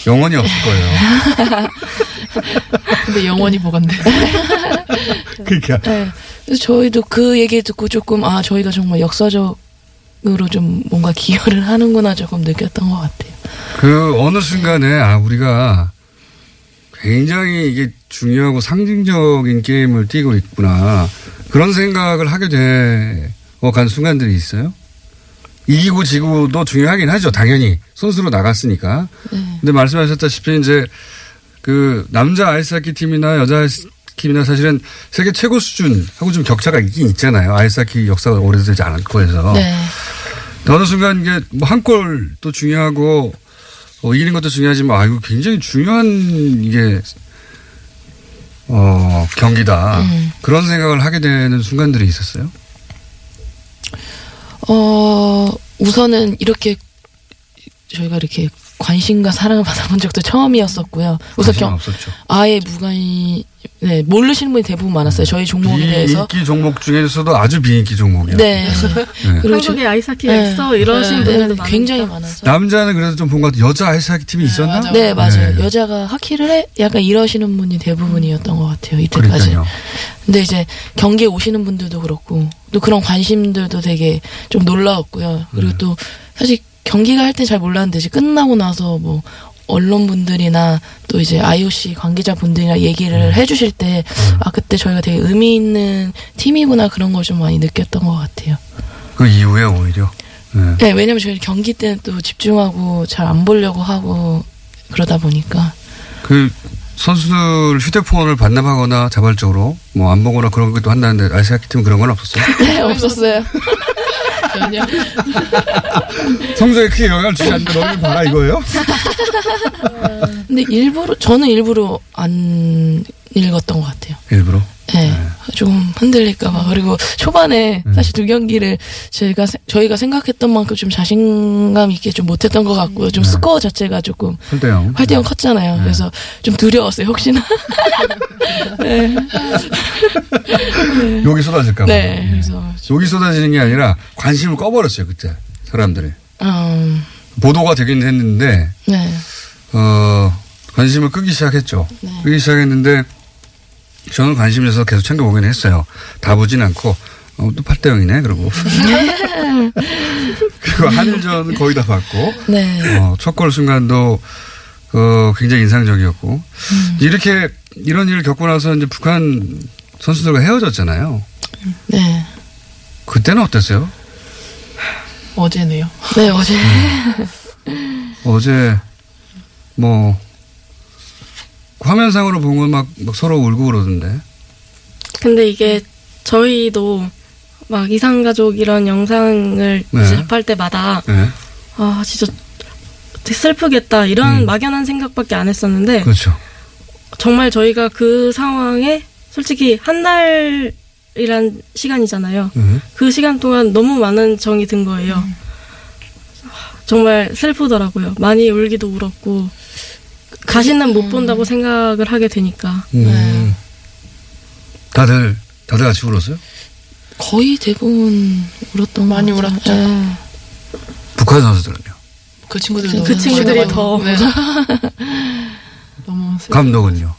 [0.06, 1.68] 영원히 없을 거예요.
[3.04, 3.94] 근데 영원히 보관돼.
[5.44, 6.08] 그러니까 네.
[6.46, 9.56] 그래서 저희도 그 얘기 듣고 조금 아 저희가 정말 역사적으로
[10.50, 13.30] 좀 뭔가 기여를 하는구나 조금 느꼈던 것 같아요.
[13.78, 15.90] 그 어느 순간에 아 우리가
[17.02, 21.08] 굉장히 이게 중요하고 상징적인 게임을 뛰고 있구나
[21.50, 24.72] 그런 생각을 하게 돼간 순간들이 있어요.
[25.66, 27.30] 이기고 지고도 중요하긴 하죠.
[27.30, 29.08] 당연히 선수로 나갔으니까.
[29.60, 30.86] 근데 말씀하셨다시피 이제
[31.62, 37.54] 그 남자 아이스하키 팀이나 여자 아이스하키 팀이나 사실은 세계 최고 수준하고 좀 격차가 있긴 있잖아요.
[37.54, 39.52] 아이스하키 역사가 오래되지 않았고 해서.
[39.54, 39.74] 네.
[40.68, 43.32] 어느 순간 이게 뭐 한 골도 중요하고
[44.02, 46.06] 어, 이기는 것도 중요하지만 아 이거 굉장히 중요한
[46.62, 47.00] 이게
[48.68, 50.32] 어 경기다 음.
[50.40, 52.50] 그런 생각을 하게 되는 순간들이 있었어요.
[54.68, 56.76] 어 우선은 이렇게
[57.88, 58.48] 저희가 이렇게
[58.80, 61.18] 관심과 사랑을 받아본 적도 처음이었었고요.
[61.36, 62.10] 우선 관심 경, 없었죠.
[62.28, 63.44] 아예 무관이
[63.80, 65.26] 네 모르시는 분이 대부분 많았어요.
[65.26, 66.26] 저희 종목에 대해서.
[66.26, 68.36] 비인기 종목 중에서도 아주 비인기 종목이요.
[68.38, 68.66] 네.
[68.66, 69.40] 네.
[69.42, 70.52] 그리고 저- 한국에 아이스하키가 네.
[70.52, 71.70] 있어 이러신 네, 분들도 네.
[71.70, 72.40] 굉장히 많아서.
[72.46, 73.68] 남자는 그래도 좀 본것 같아요.
[73.68, 74.80] 여자 아이스하키 팀이 있었나?
[74.80, 74.92] 맞아요.
[74.92, 75.54] 네 맞아요.
[75.56, 75.62] 네.
[75.64, 79.00] 여자가 하키를 해 약간 이러시는 분이 대부분이었던 것 같아요.
[79.00, 79.28] 이때까지.
[79.50, 79.66] 그러니까요.
[80.24, 80.64] 근데 이제
[80.96, 85.46] 경기에 오시는 분들도 그렇고 또 그런 관심들도 되게 좀 놀라웠고요.
[85.50, 85.78] 그리고 네.
[85.78, 85.96] 또
[86.34, 89.22] 사실 경기가 할 때 잘 몰랐는데 이제 끝나고 나서 뭐
[89.66, 93.32] 언론분들이나 또 이제 IOC 관계자분들이나 얘기를 네.
[93.32, 94.02] 해주실 때
[94.40, 98.56] 아 그때 저희가 되게 의미 있는 팀이구나 그런 걸 좀 많이 느꼈던 것 같아요.
[99.16, 100.10] 그 이후에 오히려.
[100.52, 100.76] 네.
[100.78, 104.42] 네, 왜냐면 저희 경기 때는 또 집중하고 잘 안 보려고 하고
[104.90, 105.72] 그러다 보니까
[106.22, 106.50] 그
[106.96, 112.44] 선수들 휴대폰을 반납하거나 자발적으로 뭐 안 보거나 그런 것도 한다는데 아이스하키 팀은 그런 건 없었어요.
[112.66, 113.44] 네 없었어요.
[114.58, 114.84] 전혀.
[116.56, 118.62] 성적에 크게 영향을 주지 않는데 너는 봐라 이거예요?
[120.46, 124.16] 근데 일부러 저는 일부러 안 읽었던 것 같아요.
[124.30, 124.60] 일부러.
[124.94, 125.12] 네.
[125.54, 128.78] 조금 흔들릴까봐 그리고 초반에 사실 두 경기를
[129.10, 133.10] 저희가 세- 저희가 생각했던 만큼 좀 자신감 있게 좀 못했던 것 같고요.
[133.10, 134.94] 좀 스코어 자체가 조금 8대0.
[134.94, 135.80] 8대0 컸잖아요.
[135.82, 136.10] 그래서
[136.42, 137.06] 좀 두려웠어요.
[137.06, 137.42] 혹시나.
[138.80, 139.14] 네.
[141.24, 141.92] 여기 쏟아질까 봐.
[141.92, 142.26] 네.
[142.30, 145.34] 그래서 여기 쏟아지는 게 아니라 관심을 꺼버렸어요, 그때.
[145.64, 146.10] 사람들이.
[146.42, 147.04] 음,
[147.40, 149.14] 보도가 되긴 했는데, 네.
[149.72, 150.36] 어,
[150.74, 151.86] 관심을 끄기 시작했죠.
[152.00, 152.10] 네.
[152.24, 153.04] 끄기 시작했는데,
[154.12, 155.84] 저는 관심 있어서 계속 챙겨보긴 했어요.
[156.20, 156.96] 다 보진 않고,
[157.38, 158.50] 어, 또 8대 0이네, 그러고.
[160.60, 162.98] 그리고 한일전 거의 다 봤고, 네.
[162.98, 164.20] 어, 첫골 순간도,
[164.92, 166.98] 어, 굉장히 인상적이었고, 음.
[167.00, 169.60] 이렇게, 이런 일을 겪고 나서 이제 북한
[170.00, 171.22] 선수들과 헤어졌잖아요.
[171.88, 172.26] 네.
[173.06, 173.88] 그때는 어땠어요?
[175.36, 175.88] 어제네요.
[176.16, 176.58] 네, 어제.
[178.24, 178.78] 어제,
[179.76, 180.18] 뭐,
[181.80, 184.20] 화면상으로 본건 막, 막 서로 울고 그러던데.
[185.20, 185.80] 근데 이게
[186.24, 187.06] 저희도
[187.68, 190.08] 막 이상가족 이런 영상을 네.
[190.08, 191.28] 접할 때마다 네.
[191.76, 192.32] 아 진짜
[193.22, 194.46] 되게 슬프겠다 이런 음.
[194.46, 196.36] 막연한 생각밖에 안 했었는데 그렇죠.
[197.18, 202.50] 정말 저희가 그 상황에 솔직히 한 달이란 시간이잖아요.
[202.54, 202.62] 네.
[202.94, 205.22] 그 시간 동안 너무 많은 정이 든 거예요.
[206.86, 208.14] 정말 슬프더라고요.
[208.18, 209.48] 많이 울기도 울었고
[210.50, 213.54] 다시는 못 본다고 생각을 하게 되니까 음.
[214.92, 215.36] 다들,
[215.66, 216.36] 다들 같이 울었어요?
[217.18, 218.42] 거의 대부분
[218.74, 219.50] 울었던 것 많이 같아요.
[219.52, 219.72] 울었죠.
[219.72, 220.16] 네.
[221.16, 221.94] 북한 선수들은요?
[222.48, 223.98] 그 친구들도 그 친구들이 더.
[224.02, 224.16] 네.
[226.06, 227.14] 너무 슬- 감독은요?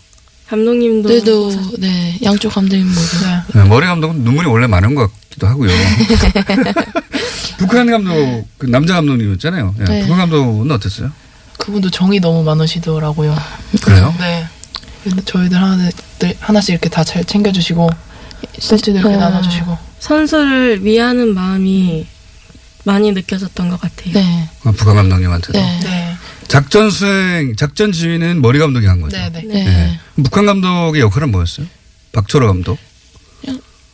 [0.49, 3.41] 감독님도 그래도 네 양쪽 감독님 모두 네.
[3.61, 5.69] 네, 머리 감독은 눈물이 원래 많은 것 같기도 하고요.
[7.57, 9.75] 북한 감독, 그 남자 감독님이었잖아요.
[9.77, 9.85] 네.
[9.85, 10.01] 네.
[10.01, 11.11] 북한 감독은 어땠어요?
[11.61, 13.35] 그분도 정이 너무 많으시더라고요.
[13.83, 14.13] 그래요?
[14.19, 14.47] 네.
[15.25, 15.91] 저희들 하나들
[16.39, 17.87] 하나씩 이렇게 다 잘 챙겨주시고
[18.57, 19.19] 세트도 이렇게 음.
[19.19, 22.07] 나눠주시고 선수를 위하는 마음이
[22.83, 24.13] 많이 느껴졌던 것 같아요.
[24.13, 24.49] 네.
[24.63, 25.53] 아, 북한 감독님한테도.
[25.59, 25.79] 네.
[25.83, 26.15] 네.
[26.47, 29.15] 작전 수행, 작전 지휘는 머리 감독이 한 거죠.
[29.15, 29.41] 네, 네.
[29.45, 29.63] 네.
[29.63, 29.99] 네.
[30.15, 31.67] 북한 감독의 역할은 뭐였어요?
[32.11, 32.79] 박철호 감독.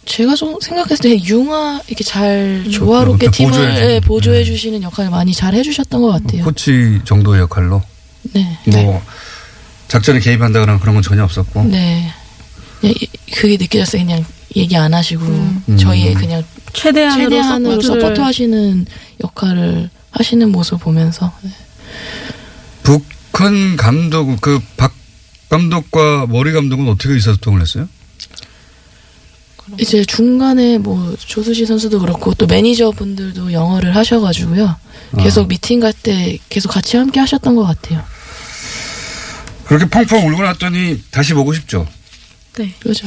[0.07, 3.99] 제가 좀 생각했을 때 융화 이렇게 잘 조화롭게 음, 팀을 보조해 예.
[3.99, 6.43] 보조해 주시는 역할을 많이 잘 해주셨던 것 같아요.
[6.45, 7.83] 코치 정도의 역할로.
[8.33, 8.57] 네.
[8.65, 9.01] 뭐,
[9.89, 11.65] 작전에 개입한다거나 그런 건 전혀 없었고.
[11.65, 12.11] 네.
[13.33, 14.03] 그게 느껴졌어요.
[14.03, 15.77] 그냥 얘기 안 하시고 음.
[15.77, 16.43] 저희의 그냥
[16.73, 18.85] 최대한으로, 최대한으로 support 하시는
[19.23, 21.51] 역할을 하시는 모습 보면서 네.
[22.83, 24.93] 북한 감독, 그 박
[25.49, 27.87] 감독과 머리 감독은 어떻게 의사소통을 했어요?
[29.79, 34.75] 이제 중간에 뭐 조수지 선수도 그렇고 또 매니저 분들도 영어를 하셔가지고요.
[35.19, 38.03] 계속 미팅 갈 때 계속 같이 함께 하셨던 것 같아요.
[39.65, 41.87] 그렇게 펑펑 울고 났더니 다시 보고 싶죠.
[42.57, 42.73] 네.
[42.79, 43.05] 그죠?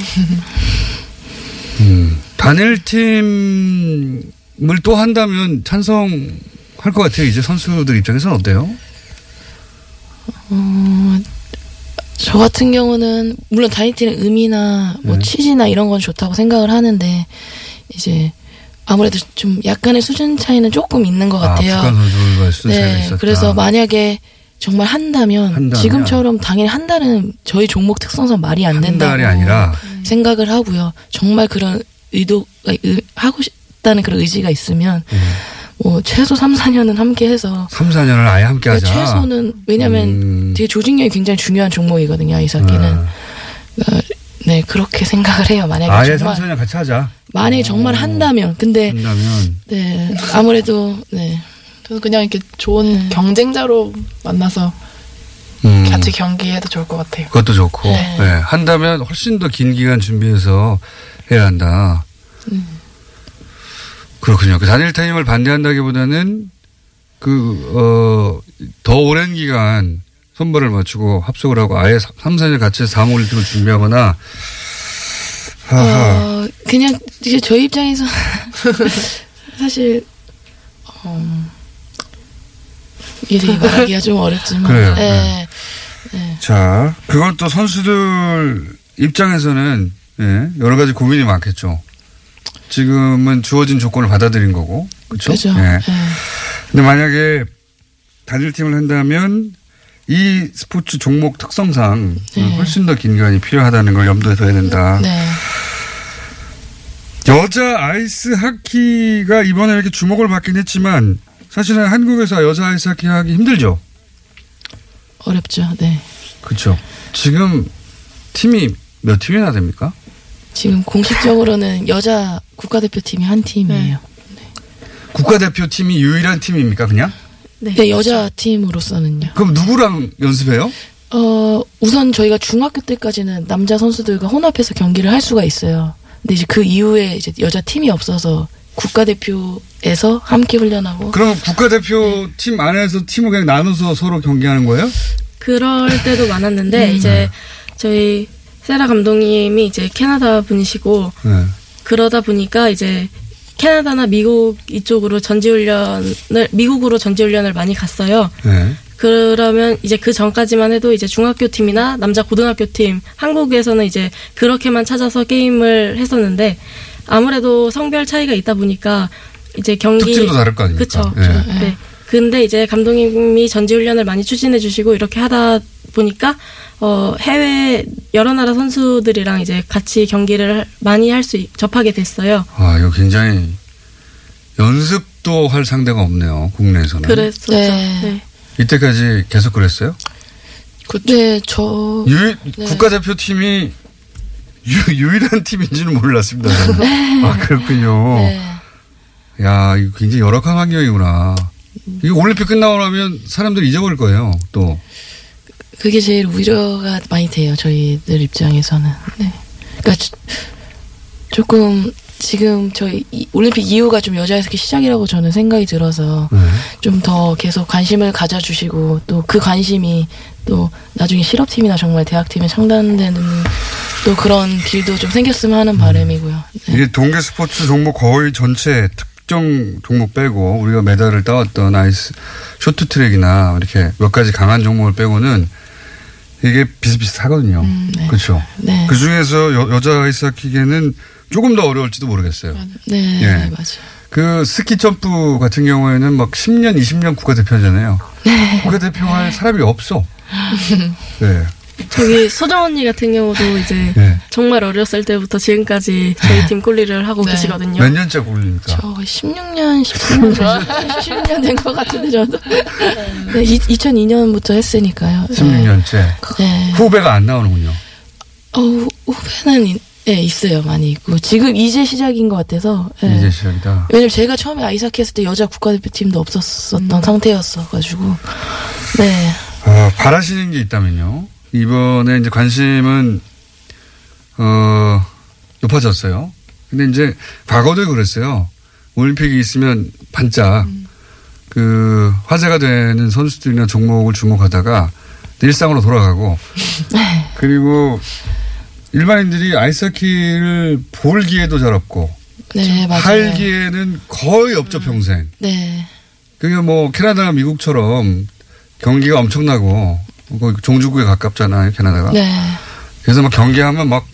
[1.81, 2.21] 음.
[2.37, 4.23] 단일팀을
[4.83, 7.27] 또 한다면 찬성할 것 같아요.
[7.27, 8.69] 이제 선수들 입장에서는 어때요?
[10.51, 11.21] 어,
[12.23, 15.23] 저 같은 경우는 물론 다이어트는 의미나 뭐 네.
[15.23, 17.27] 취지나 이런 건 좋다고 생각을 하는데
[17.95, 18.33] 이제
[18.85, 21.77] 아무래도 좀 약간의 수준 차이는 조금 있는 것 같아요.
[21.77, 23.17] 아, 수준 차이가 네.
[23.21, 24.19] 그래서 만약에
[24.59, 25.73] 정말 한다면, 한다면.
[25.75, 29.73] 지금처럼 당연히 한 달은 저희 종목 특성상 말이 안한 된다고 아니라
[30.05, 30.93] 생각을 하고요.
[31.09, 35.19] 정말 그런 의도가 의- 하고 싶다는 그런 의지가 있으면 음.
[35.83, 38.87] 뭐 최소 3, 4년은 함께 해서 3, 4년을 아예 함께 하자.
[38.87, 40.55] 최소는 왜냐면 음.
[40.55, 42.37] 되게 조직력이 굉장히 중요한 종목이거든요.
[42.37, 42.85] 아이스하키는.
[42.95, 43.01] 아.
[43.01, 44.01] 어,
[44.47, 45.67] 네, 그렇게 생각을 해요.
[45.67, 47.09] 만약에 아예 3, 정말 4년 같이 하자.
[47.33, 51.41] 만약에 정말 한다면 근데 한다면 네, 아무래도 네.
[51.87, 53.93] 저는 그냥 이렇게 좋은 경쟁자로
[54.25, 54.73] 만나서
[55.65, 55.87] 음.
[55.89, 57.27] 같이 경기해도 좋을 것 같아요.
[57.29, 58.17] 그것도 좋고 네.
[58.19, 58.25] 네.
[58.27, 60.79] 한다면 훨씬 더 긴 기간 준비해서
[61.31, 62.05] 해야 한다.
[64.21, 64.59] 그렇군요.
[64.59, 66.51] 그 단일 타임을 반대한다기보다는
[67.19, 68.41] 그, 어,
[68.83, 70.03] 더 오랜 기간
[70.35, 74.17] 손발을 맞추고 합숙을 하고 아예 3, 4년 같이 3, 5, 1등을 준비하거나
[75.67, 76.45] 하하.
[76.45, 78.05] 어, 그냥 이제 저희 입장에서
[79.59, 80.05] 사실
[81.05, 81.51] 음,
[83.29, 84.95] 이게 되게 말하기가 좀 어렵지만 그래요.
[84.95, 85.49] 네.
[86.41, 88.67] 자, 그건 또 선수들
[88.99, 91.81] 입장에서는 예, 여러 가지 고민이 많겠죠.
[92.71, 94.89] 지금은 주어진 조건을 받아들인 거고.
[95.09, 95.33] 그렇죠?
[95.33, 95.51] 그죠.
[95.51, 95.55] 예.
[95.55, 95.81] 네.
[96.71, 97.45] 근데 만약에
[98.27, 99.55] 단일팀을 한다면
[100.07, 102.57] 이 스포츠 종목 특성상 네.
[102.57, 104.99] 훨씬 더 긴 기간이 필요하다는 걸 염두에 둬야 된다.
[105.03, 105.27] 네.
[107.29, 111.19] 여자 아이스 하키가 이번에 이렇게 주목을 받긴 했지만
[111.51, 113.79] 사실은 한국에서 여자 아이스 하키 하기 힘들죠.
[115.19, 115.69] 어렵죠.
[115.79, 116.01] 네.
[116.41, 116.79] 그렇죠.
[117.13, 117.69] 지금
[118.33, 119.93] 팀이 몇 팀이나 됩니까?
[120.61, 123.97] 지금 공식적으로는 여자 국가대표팀이 한 팀이에요.
[125.15, 127.11] 국가대표팀이 유일한 팀입니까, 그냥?
[127.61, 127.75] 네.
[127.75, 129.31] 네, 여자 팀으로서는요.
[129.35, 130.71] 그럼 누구랑 연습해요?
[131.13, 135.95] 어, 우선 저희가 중학교 때까지는 남자 선수들과 혼합해서 경기를 할 수가 있어요.
[136.21, 143.31] 근데 이제 그 이후에 이제 여자 팀이 없어서 국가대표에서 함께 훈련하고 그럼 국가대표팀 안에서 팀을
[143.31, 144.91] 그냥 나눠서 서로 경기하는 거예요?
[145.39, 147.31] 그럴 때도 많았는데 이제
[147.79, 148.29] 저희
[148.71, 151.45] 세라 감독님이 이제 캐나다 분이시고 네.
[151.83, 153.09] 그러다 보니까 이제
[153.57, 158.31] 캐나다나 미국 이쪽으로 전지훈련을 미국으로 전지훈련을 많이 갔어요.
[158.45, 158.73] 네.
[158.97, 165.25] 그러면 이제 그 전까지만 해도 이제 중학교 팀이나 남자 고등학교 팀 한국에서는 이제 그렇게만 찾아서
[165.25, 166.57] 게임을 했었는데
[167.09, 169.11] 아무래도 성별 차이가 있다 보니까
[169.59, 170.85] 이제 경기 특징도 다를 거 아닙니까?
[170.85, 171.13] 그쵸.
[171.17, 171.27] 네.
[171.59, 171.77] 네.
[172.07, 175.59] 근데 이제 감독님이 전지훈련을 많이 추진해 주시고 이렇게 하다
[175.93, 176.37] 보니까
[176.81, 182.45] 어 해외 여러 나라 선수들이랑 이제 같이 경기를 많이 할 수 접하게 됐어요.
[182.57, 183.53] 아, 이거 굉장히
[184.59, 187.09] 연습도 할 상대가 없네요, 국내에서는.
[187.09, 187.53] 그랬었죠.
[187.53, 188.01] 네.
[188.03, 188.23] 네.
[188.59, 189.95] 이때까지 계속 그랬어요?
[191.07, 192.17] 네, 저 유,
[192.57, 192.65] 네.
[192.65, 193.71] 국가대표팀이
[194.67, 196.51] 유, 유일한 팀인지는 몰랐습니다.
[196.67, 197.25] 저는.
[197.25, 198.17] 아, 그렇군요.
[198.17, 198.41] 네.
[199.43, 201.37] 야, 이거 굉장히 열악한 환경이구나.
[202.03, 204.79] 이거 올림픽 끝나고 나면 사람들이 잊어버릴 거예요, 또.
[205.81, 207.57] 그게 제일 우려가 많이 돼요.
[207.57, 208.91] 저희들 입장에서는.
[209.19, 209.33] 네.
[209.81, 210.17] 그러니까 조-
[211.31, 216.39] 조금 지금 저희 이- 올림픽 이후가 좀 여자 해석의 시작이라고 저는 생각이 들어서 네.
[216.83, 220.07] 좀더 계속 관심을 가져주시고 또 그 관심이
[220.45, 223.23] 또 나중에 실업팀이나 정말 대학팀에 창단되는
[224.05, 226.45] 또 그런 길도 좀 생겼으면 하는 바람이고요.
[226.67, 226.75] 네.
[226.75, 232.13] 이게 동계 스포츠 종목 거의 전체 특정 종목 빼고 우리가 메달을 따왔던 아이스
[232.61, 235.49] 쇼트트랙이나 이렇게 몇 가지 강한 종목을 빼고는
[236.43, 237.61] 이게 비슷비슷하거든요.
[237.61, 238.07] 음, 네.
[238.07, 238.43] 그렇죠.
[238.59, 238.87] 네.
[238.89, 240.95] 그 중에서 여, 여자 아이스하키계는
[241.31, 242.57] 조금 더 어려울지도 모르겠어요.
[242.87, 243.27] 네, 예.
[243.51, 243.91] 맞아요.
[244.09, 248.01] 그 스키 점프 같은 경우에는 막 10년, 20년 국가대표잖아요.
[248.25, 248.61] 네.
[248.63, 250.05] 국가대표 할 사람이 없어.
[251.21, 251.47] 네.
[251.89, 254.19] 저기 소정 언니 같은 경우도 이제 네.
[254.31, 257.33] 정말 어렸을 때부터 지금까지 저희 팀 꼴리를 하고 네.
[257.33, 257.83] 계시거든요.
[257.83, 258.65] 몇 년째 굴립니까?
[258.67, 262.39] 저 16년, 17년, 17년 된 것 같은데 저도.
[263.35, 265.27] 네, 2002년부터 했으니까요.
[265.31, 265.35] 네.
[265.37, 266.07] 16년째.
[266.39, 266.71] 네.
[266.73, 267.71] 후배가 안 나오는군요.
[268.53, 270.63] 어, 후- 후배는 이- 네, 있어요.
[270.63, 271.19] 많이 있고.
[271.19, 272.89] 지금 이제 시작인 것 같아서.
[273.01, 273.17] 네.
[273.19, 273.87] 이제 시작이다.
[273.93, 277.03] 왜냐면 제가 처음에 아이스하키 했을 때 여자 국가대표팀도 없었었던 음.
[277.03, 278.17] 상태였어가지고.
[278.99, 279.31] 네.
[279.67, 281.27] 어, 바라시는 게 있다면요.
[281.53, 283.21] 이번에 이제 관심은,
[284.39, 285.07] 어,
[285.61, 286.33] 높아졌어요.
[286.71, 288.49] 근데 이제 과거도 그랬어요.
[288.95, 290.67] 올림픽이 있으면 반짝,
[291.49, 294.91] 그, 화제가 되는 선수들이나 종목을 주목하다가
[295.43, 296.39] 일상으로 돌아가고,
[297.37, 298.01] 그리고
[298.93, 302.11] 일반인들이 아이스하키를 볼 기회도 잘 없고,
[302.55, 302.87] 네.
[302.87, 305.29] 할 기회는 거의 없죠, 평생.
[305.39, 305.87] 네.
[306.39, 308.27] 그게 뭐 캐나다나 미국처럼
[308.79, 310.01] 경기가 엄청나고
[310.39, 312.11] 거의 종주국에 가깝잖아요 캐나다가.
[312.13, 312.31] 네.
[313.03, 314.07] 그래서 막 경기하면 막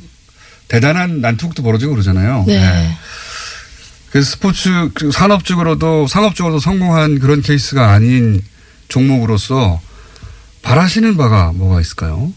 [0.69, 2.45] 대단한 난투극도 벌어지고 그러잖아요.
[2.47, 2.97] 네.
[4.11, 8.43] 그래서 스포츠 그 산업적으로도 상업적으로도 성공한 그런 케이스가 아닌
[8.89, 9.81] 종목으로서
[10.63, 12.33] 바라시는 바가 뭐가 있을까요?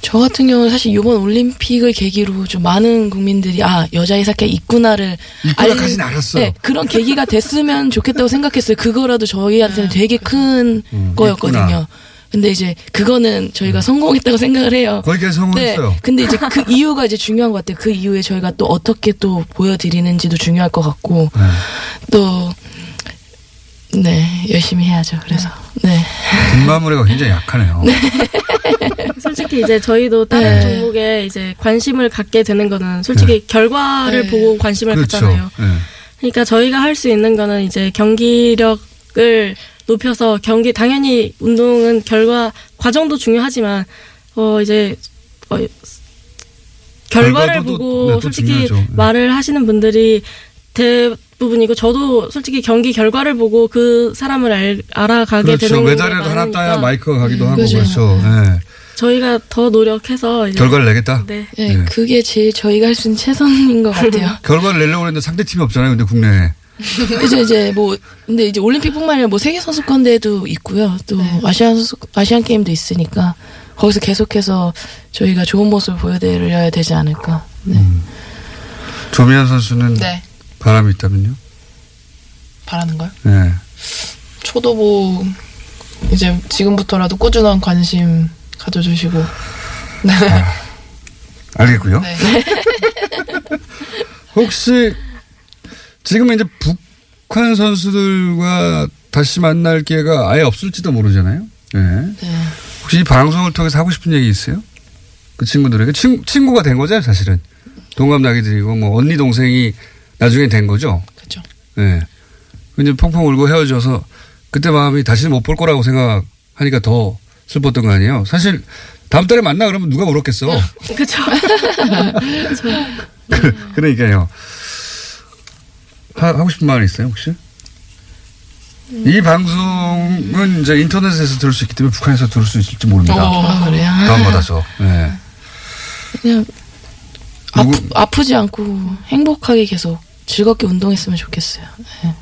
[0.00, 6.04] 저 같은 경우는 사실 이번 올림픽을 계기로 좀 많은 국민들이 아 여자 아이스하키가 있구나를 있구나까지는
[6.04, 6.44] 알았어요.
[6.44, 8.76] 네, 그런 계기가 됐으면 좋겠다고 생각했어요.
[8.76, 11.60] 그거라도 저희한테는 되게 큰 음, 거였거든요.
[11.62, 11.88] 있구나.
[12.30, 15.02] 근데 이제 그거는 저희가 성공했다고 생각을 해요.
[15.04, 15.32] 거기까지 네.
[15.32, 15.96] 성공했어요.
[16.02, 17.78] 근데 이제 그 이유가 이제 중요한 것 같아요.
[17.80, 21.42] 그 이후에 저희가 또 어떻게 또 보여드리는지도 중요할 것 같고 네.
[22.12, 22.52] 또
[23.94, 25.18] 네, 열심히 해야죠.
[25.24, 25.48] 그래서
[25.82, 25.98] 네.
[26.52, 27.82] 뒷마무리가 굉장히 약하네요.
[29.38, 30.60] 솔직히 이제 저희도 다른 네.
[30.60, 34.30] 종목에 이제 관심을 갖게 되는 거는 솔직히 결과를 네.
[34.30, 35.18] 보고 관심을 그렇죠.
[35.18, 35.50] 갖잖아요.
[35.58, 35.64] 네.
[36.18, 39.54] 그러니까 저희가 할 수 있는 거는 이제 경기력을
[39.86, 43.84] 높여서 경기 당연히 운동은 결과 과정도 중요하지만
[44.34, 44.96] 어 이제
[45.50, 45.58] 어,
[47.10, 48.74] 결과를 보고 네, 또 솔직히 중요하죠.
[48.74, 48.86] 네.
[48.96, 50.22] 말을 하시는 분들이
[50.74, 55.68] 대 부분이고 저도 솔직히 경기 결과를 보고 그 사람을 알, 알아가게 그렇죠.
[55.68, 57.78] 되는 게 메달이라도 하나 따야 마이크가 가기도 하고 그죠.
[57.78, 58.20] 그렇죠.
[58.22, 58.60] 네.
[59.02, 61.22] 저희가 더 노력해서 이제 결과를 내겠다.
[61.26, 61.46] 네.
[61.56, 61.84] 네, 네.
[61.84, 64.36] 그게 제일 저희가 할 수 있는 최선인 것 같아요.
[64.42, 65.90] 결과를 내려고 했는데 상대 팀이 없잖아요.
[65.90, 66.52] 근데 국내에.
[67.24, 70.96] 이제 이제 뭐 근데 이제 올림픽뿐만 아니라 뭐 세계 선수권 대회도 있고요.
[71.06, 71.40] 또 네.
[71.44, 73.34] 아시안 선수 아시안 게임도 있으니까
[73.76, 74.72] 거기서 계속해서
[75.12, 77.44] 저희가 좋은 모습을 보여드려야 되지 않을까.
[77.64, 77.80] 네.
[79.12, 80.22] 조미연 선수는 네.
[80.58, 81.34] 바람이 있다면요?
[82.66, 83.10] 바라는 거요?
[83.22, 83.52] 네.
[84.42, 85.24] 초도부
[86.10, 88.28] 이제 지금부터라도 꾸준한 관심
[88.58, 89.18] 가져주시고
[90.04, 90.12] 네.
[91.56, 92.00] 알겠고요.
[92.00, 92.16] 네.
[94.36, 94.94] 혹시
[96.04, 101.42] 지금 이제 북한 선수들과 다시 만날 기회가 아예 없을지도 모르잖아요.
[101.74, 101.80] 네.
[102.20, 102.42] 네.
[102.82, 104.62] 혹시 이 방송을 통해서 하고 싶은 얘기 있어요?
[105.36, 107.40] 그 친구들에게 친, 친구가 된 거죠, 사실은.
[107.96, 109.72] 동갑 나이들이고 뭐 언니 동생이
[110.18, 111.02] 나중에 된 거죠.
[111.16, 111.42] 그렇죠.
[111.76, 112.00] 네.
[112.78, 114.04] 이제 펑펑 울고 헤어져서
[114.50, 118.24] 그때 마음이 다시는 못 볼 거라고 생각하니까 더 슬펐던 거 아니에요.
[118.26, 118.62] 사실
[119.08, 120.46] 다음 달에 만나 그러면 누가 울었겠어.
[120.96, 121.22] 그쵸.
[123.30, 124.28] 그, 그러니까요.
[126.14, 127.34] 하, 하고 싶은 말 있어요, 혹시?
[128.90, 133.16] 이 방송은 이제 인터넷에서 들을 수 있기 때문에 북한에서 들을 수 있을지 모릅니다.
[133.22, 133.90] 아, 그래요?
[134.06, 134.64] 다운받아서.
[134.80, 135.12] 네.
[136.22, 136.44] 그냥
[137.54, 141.64] 누구- 아프, 아프지 않고 행복하게 계속 즐겁게 운동했으면 좋겠어요.
[142.02, 142.14] 네.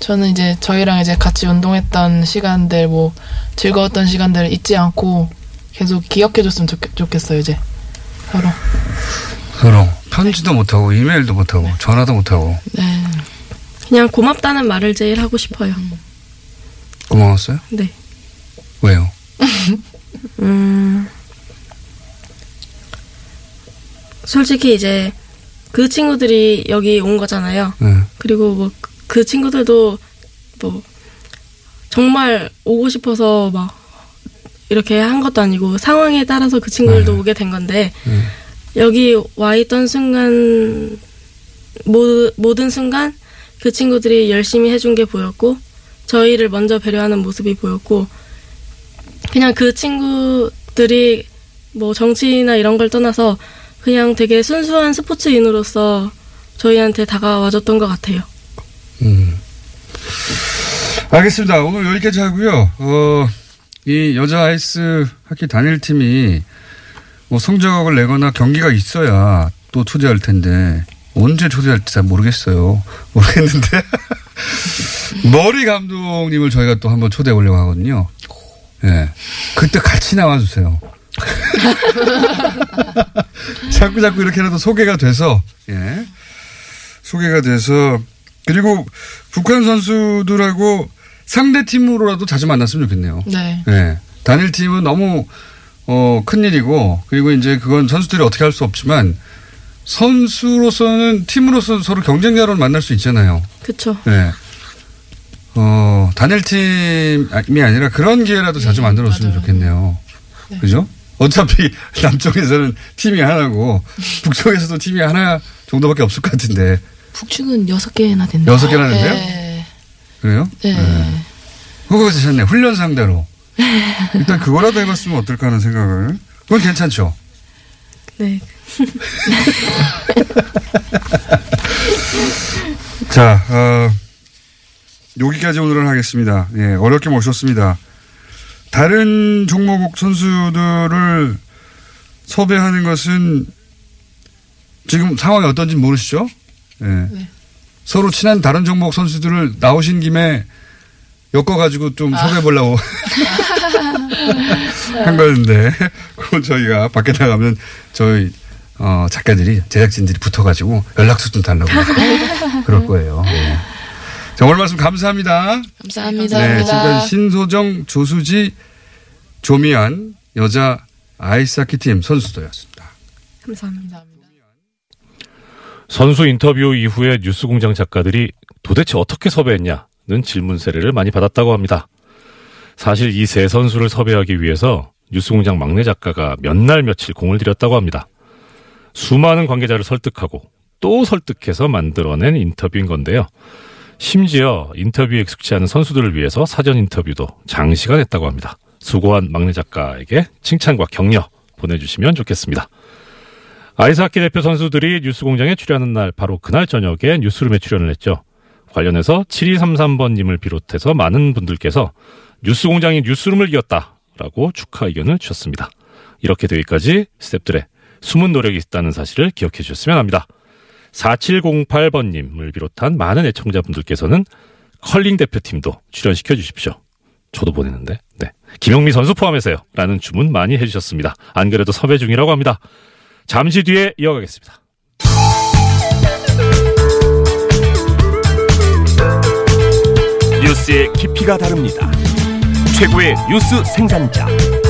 [0.00, 3.14] 저는 이제 저희랑 이제 같이 운동했던 시간들 뭐
[3.56, 5.28] 즐거웠던 시간들을 잊지 않고
[5.72, 7.58] 계속 기억해줬으면 좋겠, 좋겠어요 이제
[8.32, 8.48] 서로.
[9.60, 13.04] 서로 편지도 못하고 이메일도 못하고 전화도 못하고 네.
[13.88, 15.74] 그냥 고맙다는 말을 제일 하고 싶어요.
[17.08, 17.58] 고마웠어요?
[17.70, 17.90] 네.
[18.80, 19.10] 왜요?
[20.40, 21.06] 음.
[24.24, 25.12] 솔직히 이제
[25.72, 27.74] 그 친구들이 여기 온 거잖아요.
[27.78, 27.96] 네.
[28.18, 28.70] 그리고 뭐
[29.10, 29.98] 그 친구들도
[30.60, 30.82] 뭐
[31.88, 33.76] 정말 오고 싶어서 막
[34.68, 37.92] 이렇게 한 것도 아니고 상황에 따라서 그 친구들도 오게 된 건데
[38.76, 40.96] 여기 와 있던 순간
[41.86, 43.12] 모, 모든 순간
[43.60, 45.56] 그 친구들이 열심히 해준 게 보였고
[46.06, 48.06] 저희를 먼저 배려하는 모습이 보였고
[49.32, 51.26] 그냥 그 친구들이
[51.72, 53.36] 뭐 정치나 이런 걸 떠나서
[53.80, 56.12] 그냥 되게 순수한 스포츠인으로서
[56.58, 58.22] 저희한테 다가와줬던 것 같아요.
[59.02, 59.38] 음.
[61.10, 61.62] 알겠습니다.
[61.62, 62.70] 오늘 여기까지 하고요.
[62.78, 63.28] 어,
[63.86, 66.42] 이 여자 아이스 하키 단일팀이
[67.28, 70.84] 뭐 성적을 내거나 경기가 있어야 또 초대할 텐데
[71.14, 72.82] 언제 초대할지 잘 모르겠어요.
[73.12, 73.82] 모르겠는데
[75.32, 78.08] 머리 감독님을 저희가 또 한번 초대해 보려고 하거든요.
[78.84, 79.10] 예.
[79.56, 80.78] 그때 같이 나와 주세요.
[83.72, 86.06] 자꾸 자꾸 이렇게 해도 소개가 돼서 예.
[87.02, 87.98] 소개가 돼서
[88.52, 88.86] 그리고
[89.30, 90.90] 북한 선수들하고
[91.26, 93.22] 상대 팀으로라도 자주 만났으면 좋겠네요.
[93.26, 93.62] 네.
[93.66, 93.98] 네.
[94.24, 95.26] 단일 팀은 너무
[95.86, 99.16] 어, 큰 일이고 그리고 이제 그건 선수들이 어떻게 할 수 없지만
[99.84, 103.42] 선수로서는 팀으로서 서로 경쟁자로 만날 수 있잖아요.
[103.62, 103.96] 그쵸.
[104.04, 104.30] 네.
[105.54, 109.40] 어, 단일 팀이 아니라 그런 기회라도 자주 만들었으면 맞아요.
[109.40, 109.98] 좋겠네요.
[110.60, 110.88] 그죠?
[111.18, 111.70] 어차피
[112.02, 113.82] 남쪽에서는 팀이 하나고
[114.24, 116.80] 북쪽에서도 팀이 하나 정도밖에 없을 것 같은데
[117.12, 118.50] 북측은 여섯 개나 됐네요.
[118.52, 119.14] 여섯 개나 됐네요?
[119.14, 119.66] 네.
[120.20, 120.48] 그래요?
[120.62, 121.22] 네.
[121.88, 122.42] 그거 되셨네.
[122.42, 123.26] 훈련 상대로.
[124.14, 126.18] 일단 그거라도 해봤으면 어떨까 하는 생각을.
[126.42, 127.14] 그건 괜찮죠.
[128.18, 128.40] 네.
[133.10, 133.90] 자, 어,
[135.18, 136.48] 여기까지 오늘은 하겠습니다.
[136.56, 137.76] 예, 어렵게 모셨습니다.
[138.70, 141.36] 다른 종목 선수들을
[142.26, 143.46] 섭외하는 것은
[144.86, 146.28] 지금 상황이 어떤지 모르시죠?
[146.82, 147.28] 예.
[147.84, 150.44] 서로 친한 다른 종목 선수들을 나오신 김에
[151.34, 152.76] 엮어가지고 좀 섭외해 보려고
[155.04, 155.72] 한 거였는데,
[156.16, 157.56] 그건 저희가 밖에 나가면
[157.92, 158.32] 저희
[158.78, 161.70] 어, 작가들이, 제작진들이 붙어가지고 연락처 좀 달라고
[162.64, 163.22] 그럴 거예요.
[163.26, 163.58] 예.
[164.36, 165.60] 자, 오늘 말씀 감사합니다.
[165.82, 166.38] 감사합니다.
[166.38, 168.54] 네, 지금까지 신소정, 조수지,
[169.42, 170.78] 조미안 여자
[171.18, 172.84] 아이스하키 팀 선수들이었습니다.
[173.44, 174.02] 감사합니다.
[175.90, 178.30] 선수 인터뷰 이후에 뉴스공장 작가들이
[178.62, 181.88] 도대체 어떻게 섭외했냐는 질문 세례를 많이 받았다고 합니다.
[182.76, 188.06] 사실 이 세 선수를 섭외하기 위해서 뉴스공장 막내 작가가 몇 날 며칠 공을 들였다고 합니다.
[188.94, 190.42] 수많은 관계자를 설득하고
[190.78, 193.26] 또 설득해서 만들어낸 인터뷰인 건데요.
[193.98, 198.56] 심지어 인터뷰에 익숙치 않은 선수들을 위해서 사전 인터뷰도 장시간 했다고 합니다.
[198.78, 202.68] 수고한 막내 작가에게 칭찬과 격려 보내주시면 좋겠습니다.
[203.82, 208.22] 아이스하키 대표 선수들이 뉴스공장에 출연하는 날 바로 그날 저녁에 뉴스룸에 출연을 했죠.
[208.74, 211.92] 관련해서 7233번님을 비롯해서 많은 분들께서
[212.42, 215.70] 뉴스공장이 뉴스룸을 이겼다라고 축하 의견을 주셨습니다.
[216.20, 217.64] 이렇게 되기까지 스탭들의
[218.02, 220.26] 숨은 노력이 있다는 사실을 기억해 주셨으면 합니다.
[220.92, 224.26] 4708번님을 비롯한 많은 애청자분들께서는
[224.82, 226.74] 컬링 대표팀도 출연시켜 주십시오.
[227.32, 228.32] 저도 보내는데, 네.
[228.60, 229.56] 김영미 선수 포함해서요.
[229.72, 231.14] 라는 주문 많이 해주셨습니다.
[231.32, 232.58] 안 그래도 섭외 중이라고 합니다.
[233.30, 234.60] 잠시 뒤에 이어가겠습니다.
[240.42, 241.88] 뉴스의 깊이가 다릅니다.
[242.76, 244.26] 최고의 뉴스 생산자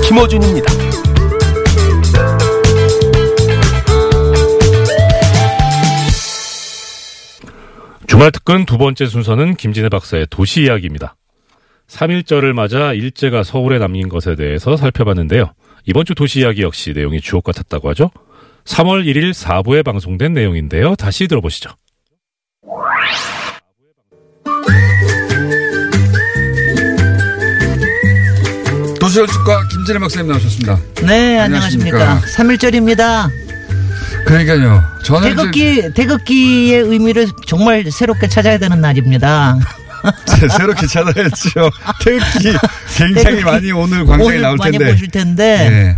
[0.07, 0.71] 김어준입니다.
[8.07, 11.17] 주말 특근 두 번째 순서는 김진애 박사의 도시 이야기입니다.
[11.89, 15.55] 3.1절을 맞아 일제가 서울에 남긴 것에 대해서 살펴봤는데요.
[15.87, 18.11] 이번 주 도시 이야기 역시 내용이 주옥 같았다고 하죠.
[18.71, 20.95] 3월 1일 4부에 방송된 내용인데요.
[20.95, 21.71] 다시 들어보시죠.
[29.01, 30.79] 도시연출가 김진애 박사님 나오셨습니다.
[31.07, 32.21] 네, 안녕하십니까.
[32.37, 33.31] 3일절입니다.
[34.27, 34.83] 그러니까요.
[35.05, 39.57] 저는 이제 태극기, 태극기의 의미를 정말 새롭게 찾아야 되는 날입니다.
[40.27, 41.71] 새- 새롭게 찾아야죠.
[42.05, 42.53] 태극기
[42.97, 44.93] 굉장히 태극기 많이 오늘 광장에 오늘 나올 많이 텐데.
[44.93, 45.97] 보실 텐데, 네.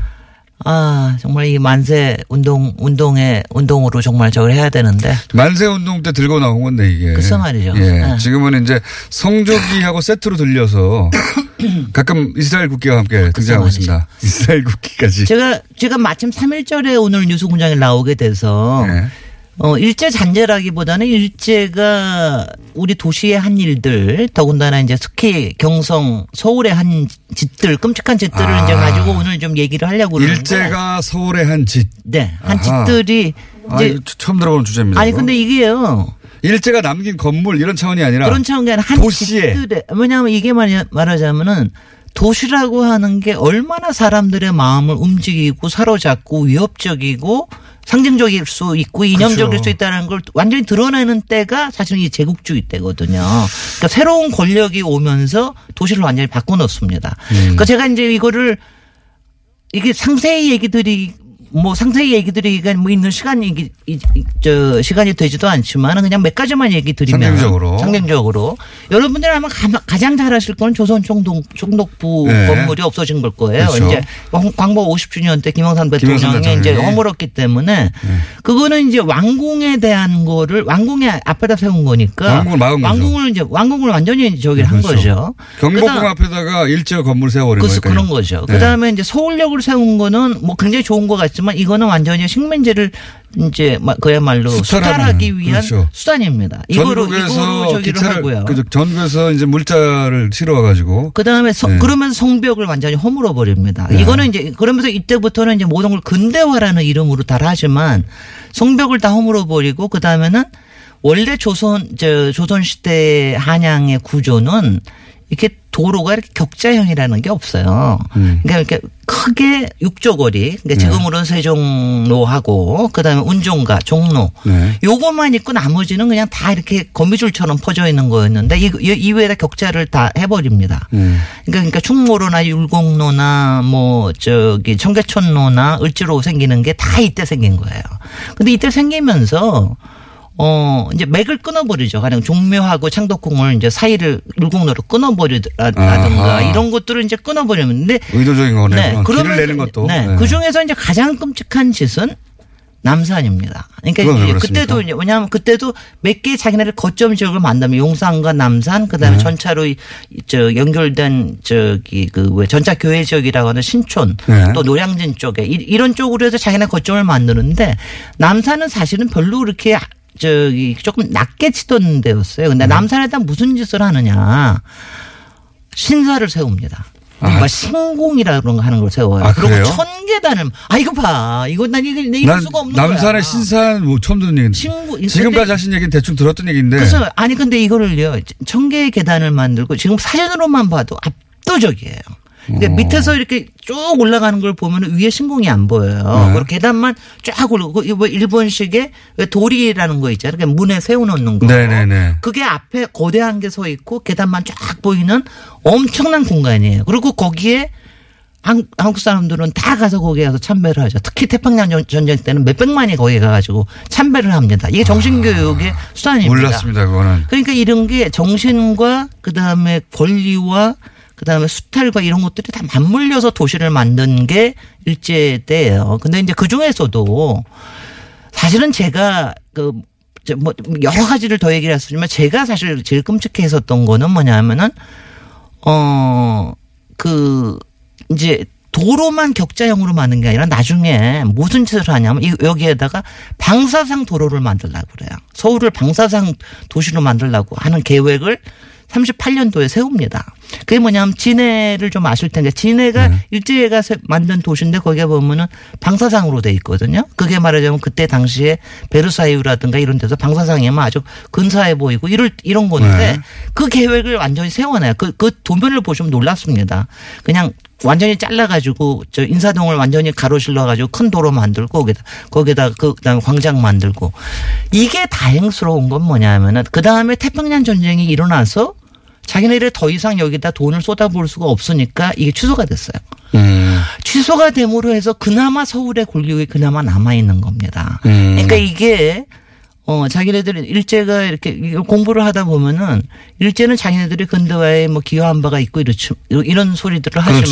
[0.65, 6.39] 아, 정말 이 만세 운동, 운동에, 운동으로 정말 저걸 해야 되는데, 만세 운동 때 들고
[6.41, 7.13] 나온 건데 이게.
[7.13, 7.73] 글쎄 말이죠.
[7.77, 7.81] 예.
[7.81, 8.17] 네.
[8.19, 11.11] 지금은 이제 성조기하고 세트로 들려서
[11.93, 13.81] 가끔 이스라엘 국기와 함께 등장하고 말이죠.
[13.81, 14.07] 있습니다.
[14.23, 15.25] 이스라엘 국기까지.
[15.27, 19.07] 제가, 제가 마침 3일절에 오늘 뉴스 공장에 나오게 돼서, 네.
[19.59, 27.77] 어, 일제 잔재라기보다는 일제가 우리 도시의 한 일들, 더군다나 이제 특히 경성, 서울의 한 짓들,
[27.77, 28.65] 끔찍한 짓들을 아.
[28.65, 30.39] 이제 가지고 오늘 좀 얘기를 하려고 그러는데.
[30.41, 31.89] 일제가 서울의 한 짓.
[32.05, 32.85] 네, 한 아하.
[32.87, 33.35] 짓들이
[33.69, 34.99] 아, 이제 처- 처음 들어보는 주제입니다.
[35.01, 35.19] 아니 이거.
[35.19, 36.15] 근데 이게요.
[36.41, 39.55] 일제가 남긴 건물 이런 차원이 아니라 그런 차원이 아니라 한 도시에.
[39.55, 41.71] 집들에 왜냐하면 이게 말하자면은
[42.15, 47.49] 도시라고 하는 게 얼마나 사람들의 마음을 움직이고 사로잡고 위협적이고
[47.85, 49.65] 상징적일 수 있고 이념적일 그렇죠.
[49.65, 53.21] 수 있다는 걸 완전히 드러내는 때가 사실은 이 제국주의 때거든요.
[53.21, 57.17] 그러니까 새로운 권력이 오면서 도시를 완전히 바꿔놓습니다.
[57.33, 57.37] 음.
[57.37, 58.57] 그러니까 제가 이제 이거를
[59.73, 61.15] 이게 상세히 얘기들이
[61.55, 66.35] 뭐 상세히 얘기 드리기가 뭐 있는 시간이 이- 이- 저 시간이 되지도 않지만 그냥 몇
[66.35, 67.79] 가지만 얘기 드리면 상징적으로.
[67.79, 68.57] 상징적으로
[68.91, 72.47] 여러분들 아마 가- 가장 잘 아실 건 조선 총독 총독부 네.
[72.47, 73.67] 건물이 없어진 걸 거예요.
[73.67, 73.87] 그렇죠.
[73.87, 74.01] 이제
[74.31, 76.73] 광- 광복 50주년 때 김영삼 대통령이 이제.
[76.75, 77.91] 허물었기 때문에
[78.43, 82.87] 그거는 이제 왕궁에 대한 거를 왕궁에 앞에다 세운 거니까 왕궁을 막은 거죠.
[82.93, 84.97] 왕궁을 이제 왕궁을 완전히 저기를 한 그렇죠.
[84.97, 85.35] 거죠.
[85.61, 87.93] 경복궁 그다음- 앞에다가 일제 건물 세워버린 거니까요.
[87.93, 88.47] 그런 거죠.
[88.49, 88.55] 네.
[88.55, 92.93] 그다음에 이제 서울역을 세운 거는 뭐 굉장히 좋은 것 같지만 이거는 완전히 식민지를
[93.37, 95.89] 이제 막 그야말로 수탈하는, 수탈하기 위한 그렇죠.
[95.91, 96.63] 수단입니다.
[96.69, 98.45] 이거로 이거로 저기를 기차를 하고요.
[98.45, 101.79] 그 전국에서 이제 물자를 실어와 가지고 그다음에 성- 네.
[101.79, 103.89] 그러면서 성벽을 완전히 허물어 버립니다.
[103.91, 108.05] 이거는 이제 그러면서 이때부터는 이제 모든 걸 근대화라는 이름으로 다 하지만
[108.53, 110.45] 성벽을 다 허물어 버리고 그다음에는
[111.01, 114.81] 원래 조선 저 조선 시대 한양의 구조는
[115.33, 117.99] 이렇게 도로가 이렇게 격자형이라는 게 없어요.
[118.13, 124.79] 그러니까 이렇게 크게 육조거리, 그러니까 지금으로는 세종로하고 그다음에 운종가, 종로 네.
[124.85, 130.11] 요것만 있고 나머지는 그냥 다 이렇게 거미줄처럼 퍼져 있는 거였는데 이, 이 이외에다 격자를 다
[130.19, 130.89] 해버립니다.
[130.93, 131.19] 음.
[131.47, 137.83] 그러니까, 그러니까 충무로나 율곡로나 뭐 저기 청계천로나 을지로 생기는 게 다 이때 생긴 거예요.
[138.37, 139.77] 근데 이때 생기면서
[140.39, 142.01] 어 이제 맥을 끊어버리죠.
[142.01, 146.41] 가령 종묘하고 창덕궁을 이제 사이를 율곡로로 끊어버리라든가 아하.
[146.43, 148.77] 이런 것들을 이제 끊어버리는데 의도적인 거네.
[148.77, 149.87] 네, 요 그러면서- 내는 것도.
[149.87, 150.17] 네, 네.
[150.17, 152.15] 그 중에서 이제 가장 끔찍한 짓은
[152.85, 153.69] 남산입니다.
[153.81, 154.39] 그러니까?
[154.41, 159.23] 그때도 이제 왜냐하면 그때도 몇 개 자기네들 거점 지역을 만들면 용산과 남산 그다음에 네.
[159.23, 159.77] 전차로 이-
[160.27, 164.47] 저 연결된 저기 그왜 전차 교회 지역이라고 하는 신촌 네.
[164.53, 167.77] 또 노량진 쪽에 이- 이런 쪽으로 해서 자기네 거점을 만드는데
[168.19, 169.79] 남산은 사실은 별로 그렇게
[170.23, 172.47] 저기 조금 낮게 치던 데였어요.
[172.47, 172.49] 네.
[172.51, 174.61] 근데 남산에다 무슨 짓을 하느냐
[175.75, 176.85] 신사를 세웁니다.
[177.19, 179.25] 그러니까 신공이라 그런 거 하는 걸 세워요.
[179.25, 179.65] 아, 그리고 그래요?
[179.65, 182.87] 천계단을 아 이거 봐 이거 난 이거 내 이럴 난 수가 없는 거야.
[182.89, 184.59] 남산의 신산 뭐 처음 듣는 얘기인데.
[184.59, 186.77] 친구- 지금까지 근데- 하신 얘기는 대충 들었던 얘기인데.
[186.79, 191.97] 그래서 아니 근데 이거를요 천 개의 계단을 만들고 지금 사진으로만 봐도 압도적이에요.
[192.47, 192.75] 그러니까 어.
[192.77, 196.03] 밑에서 이렇게 쭉 올라가는 걸 보면 위에 신공이 안 보여요.
[196.27, 196.33] 네.
[196.33, 200.37] 그리고 계단만 쫙 올라가고 이거 뭐 일본식의 왜 돌이라는 거 있잖아요.
[200.37, 201.47] 그러니까 문에 세워놓는 거.
[201.47, 202.17] 네네네.
[202.21, 205.23] 그게 앞에 거대한 게 서 있고 계단만 쫙 보이는
[205.63, 206.85] 엄청난 공간이에요.
[206.85, 207.71] 그리고 거기에
[208.45, 210.99] 한- 한국 사람들은 다 가서 거기에 가서 참배를 하죠.
[211.05, 214.67] 특히 태평양 전- 전쟁 때는 몇백만이 거기 가가지고 참배를 합니다.
[214.69, 216.35] 이게 정신교육의 수단입니다.
[216.35, 217.25] 몰랐습니다, 그거는.
[217.29, 220.75] 그러니까 이런 게 정신과 그다음에 권리와
[221.23, 224.55] 그다음에 수탈과 이런 것들이 다 맞물려서 도시를 만든 게
[224.85, 225.99] 일제 때예요.
[226.03, 227.45] 근데 이제 그 중에서도
[228.33, 230.53] 사실은 제가 그저뭐
[230.83, 234.71] 여러 가지를 더 얘기를 했지만 제가 사실 제일 끔찍해 했었던 거는 뭐냐면은
[235.65, 236.55] 어
[236.99, 237.59] 그
[238.11, 243.03] 이제 도로만 격자형으로 만든 게 아니라 나중에 무슨 짓을 하냐면 이- 여기에다가
[243.39, 245.11] 방사상 도로를 만들려고 그래요.
[245.35, 246.33] 서울을 방사상
[246.69, 248.39] 도시로 만들려고 하는 계획을
[248.89, 250.25] 38년도에 세웁니다.
[250.61, 253.27] 그게 뭐냐면 진해를 좀 아실 텐데 진해가 네.
[253.31, 255.47] 일제가 세- 만든 도시인데 거기에 보면은
[255.81, 257.05] 방사상으로 돼 있거든요.
[257.17, 258.59] 그게 말하자면 그때 당시에
[258.91, 263.21] 베르사유라든가 이런 데서 방사상이면 아주 근사해 보이고 이럴 이런 건데 네.
[263.55, 264.95] 그 계획을 완전히 세워놔요.
[264.95, 266.87] 그, 그 도면을 보시면 놀랍습니다.
[267.25, 267.53] 그냥
[267.85, 273.61] 완전히 잘라가지고 저 인사동을 완전히 가로질러가지고 큰 도로 만들고 거기다 거기다 그 그다음 에 광장
[273.61, 274.13] 만들고
[274.71, 278.75] 이게 다행스러운 건 뭐냐면은 그 다음에 태평양 전쟁이 일어나서
[279.27, 283.01] 자기네들이 더 이상 여기다 돈을 쏟아부을 수가 없으니까 이게 취소가 됐어요.
[283.35, 283.81] 음.
[284.05, 288.01] 취소가 됨으로 해서 그나마 서울의 골격이 그나마 남아 있는 겁니다.
[288.07, 288.33] 음.
[288.33, 289.25] 그러니까 이게
[289.85, 293.03] 어 자기네들이 일제가 이렇게 공부를 하다 보면은
[293.41, 297.43] 일제는 자기네들이 근대화에 뭐 기여한 바가 있고 이렇지 이런 소리들을 하지만.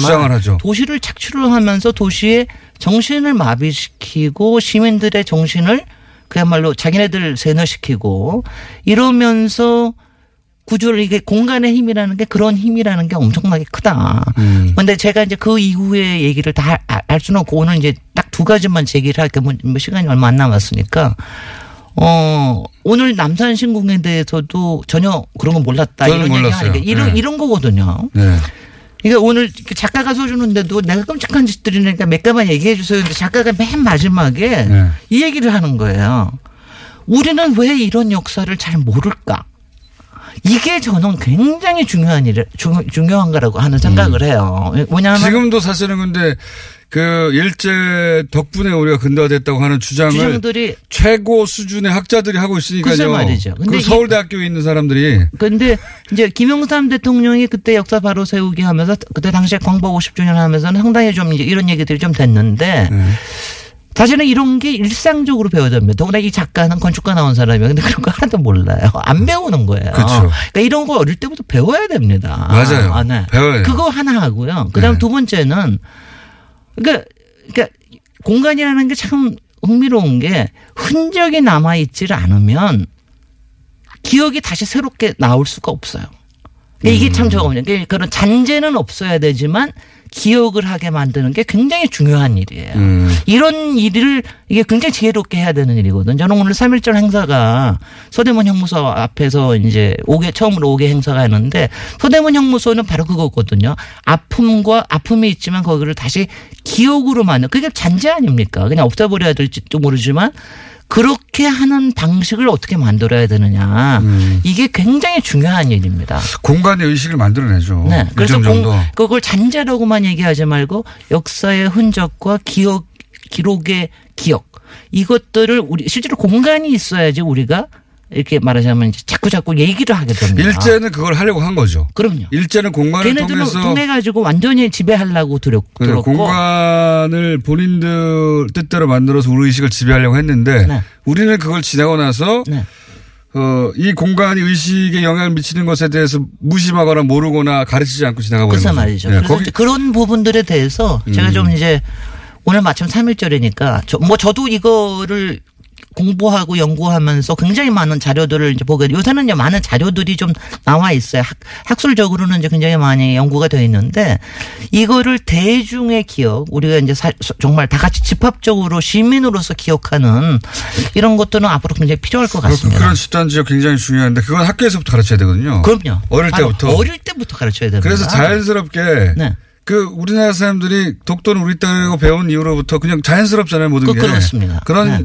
[0.58, 2.46] 도시를 착취를 하면서 도시의
[2.78, 5.84] 정신을 마비시키고 시민들의 정신을
[6.28, 8.44] 그야말로 자기네들 세뇌시키고
[8.84, 9.92] 이러면서
[10.70, 14.24] 구조를 이게 공간의 힘이라는 게 그런 힘이라는 게 엄청나게 크다.
[14.38, 14.72] 음.
[14.76, 16.78] 근데 제가 이제 그 이후의 얘기를 다할
[17.20, 21.14] 수는 없고 오늘 이제 딱 두 가지만 제기를 할게 뭐 시간이 얼마 안 남았으니까
[21.96, 26.70] 어 오늘 남산 신공에 대해서도 전혀 그런 거 몰랐다 이런 얘기 몰랐어요.
[26.70, 27.18] 하니까 이런 네.
[27.18, 28.08] 이런 거거든요.
[28.14, 28.36] 네.
[29.02, 33.00] 그러니까 오늘 작가가 써주는데도 내가 끔찍한 짓들이니까 몇 가만 얘기해 주세요.
[33.00, 34.86] 근데 작가가 맨 마지막에 네.
[35.10, 36.32] 이 얘기를 하는 거예요.
[37.04, 39.44] 우리는 왜 이런 역사를 잘 모를까?
[40.44, 44.72] 이게 저는 굉장히 중요한 일, 중, 중요한 거라고 하는 생각을 해요.
[44.88, 45.24] 뭐냐면 음.
[45.24, 46.34] 지금도 사실은 근데
[46.88, 52.96] 그 일제 덕분에 우리가 근대화됐다고 하는 주장을 주장들이 최고 수준의 학자들이 하고 있으니까요.
[52.96, 53.54] 글쎄 말이죠.
[53.54, 55.76] 근데 그 이- 서울대학교에 있는 사람들이 근데
[56.10, 61.32] 이제 김영삼 대통령이 그때 역사 바로 세우기 하면서 그때 당시에 광복 50주년 하면서는 상당히 좀
[61.32, 63.04] 이런 얘기들이 좀 됐는데 네.
[64.01, 65.92] 사실은 이런 게 일상적으로 배워야 됩니다.
[65.94, 67.68] 더구나 이 작가는 건축가 나온 사람이에요.
[67.68, 68.90] 근데 그런 거 하나도 몰라요.
[68.94, 69.92] 안 배우는 거예요.
[69.92, 70.07] 그쵸.
[70.09, 72.46] 그러니까 이런 거 어릴 때부터 배워야 됩니다.
[72.48, 72.94] 맞아요.
[72.94, 73.26] 아, 네.
[73.30, 74.70] 배워야 그거 하나 하고요.
[74.72, 74.98] 그다음 네.
[74.98, 75.78] 두 번째는
[76.76, 77.05] 그러니까,
[77.53, 77.74] 그러니까
[78.24, 82.86] 공간이라는 게 참 흥미로운 게 흔적이 남아 있지를 않으면
[84.03, 86.05] 기억이 다시 새롭게 나올 수가 없어요.
[86.78, 87.62] 그러니까 이게 참 저거든요.
[87.64, 89.72] 그러니까 그런 잔재는 없어야 되지만
[90.11, 92.72] 기억을 하게 만드는 게 굉장히 중요한 일이에요.
[92.74, 93.08] 음.
[93.26, 96.18] 이런 일을 이게 굉장히 지혜롭게 해야 되는 일이거든.
[96.18, 97.78] 저는 오늘 3.1절 행사가
[98.11, 101.68] 서대문 형무소 앞에서 이제 5개, 처음으로 5개 행사가 있는데
[102.00, 103.76] 서대문 형무소는 바로 그거거든요.
[104.04, 106.26] 아픔과 아픔이 있지만 거기를 다시
[106.64, 108.68] 기억으로 만든 그게 잔재 아닙니까?
[108.68, 110.32] 그냥 없애버려야 될지도 모르지만
[110.91, 114.01] 그렇게 하는 방식을 어떻게 만들어야 되느냐.
[114.03, 114.41] 음.
[114.43, 116.18] 이게 굉장히 중요한 일입니다.
[116.43, 117.86] 공간의 의식을 만들어내죠.
[117.88, 118.07] 네.
[118.16, 118.64] 그래서 공.
[118.97, 122.86] 그걸 잔재라고만 얘기하지 말고 역사의 흔적과 기억,
[123.30, 124.51] 기록의 기억
[124.91, 127.68] 이것들을 우리 실제로 공간이 있어야지 우리가
[128.12, 130.48] 이렇게 말하자면 이제 자꾸 자꾸 얘기를 하게 됩니다.
[130.48, 131.86] 일제는 그걸 하려고 한 거죠.
[131.94, 132.24] 그럼요.
[132.32, 139.46] 일제는 공간을 통해서 통해 가지고 완전히 지배하려고 들었, 그 들었고 공간을 본인들 뜻대로 만들어서 우리
[139.46, 140.82] 의식을 지배하려고 했는데 네.
[141.04, 142.64] 우리는 그걸 지나고 나서 네.
[143.32, 148.74] 어, 이 공간이 의식에 영향을 미치는 것에 대해서 무심하거나 모르거나 가르치지 않고 지나가고 글쎄 있는
[148.74, 148.80] 거죠.
[148.80, 149.08] 말이죠.
[149.14, 151.32] 예, 그래서 그런 부분들에 대해서 제가 음.
[151.32, 151.80] 좀 이제
[152.44, 155.38] 오늘 마침 3일절이니까 저, 뭐 저도 이거를
[156.01, 160.32] 공부하고 연구하면서 굉장히 많은 자료들을 이제 보게 요새는 이제 많은 자료들이 좀
[160.64, 161.22] 나와 있어요.
[161.22, 161.36] 학,
[161.66, 164.18] 학술적으로는 이제 굉장히 많이 연구가 되어 있는데
[164.70, 170.38] 이거를 대중의 기억 우리가 이제 사- 정말 다 같이 집합적으로 시민으로서 기억하는
[170.94, 172.78] 이런 것들은 앞으로 굉장히 필요할 것 같습니다.
[172.80, 175.62] 그런 집단 지역 굉장히 중요한데 그건 학교에서부터 가르쳐야 되거든요.
[175.62, 176.01] 그럼요.
[176.09, 176.68] 어릴 때부터.
[176.70, 177.88] 어릴 때부터 가르쳐야 됩니다.
[177.88, 179.36] 그래서 자연스럽게 네.
[179.64, 184.01] 그 우리나라 사람들이 독도는 우리 땅이라고 배운 이후로부터 그냥 자연스럽잖아요 모든 그- 게.
[184.01, 184.61] 그렇습니다.
[184.64, 185.05] 그런 네.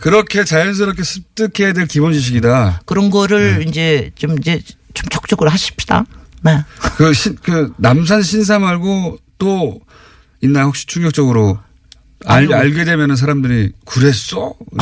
[0.00, 2.82] 그렇게 자연스럽게 습득해야 될 기본 지식이다.
[2.86, 3.64] 그런 거를 네.
[3.68, 4.60] 이제 좀 이제
[4.94, 6.04] 좀 적극적으로 하십시다.
[6.42, 6.64] 네.
[6.96, 9.80] 그, 신, 그 남산 신사 말고 또
[10.42, 10.66] 있나요?
[10.66, 11.58] 혹시 충격적으로
[12.26, 12.52] 알.
[12.52, 14.54] 알게 되면 은 사람들이 그랬어?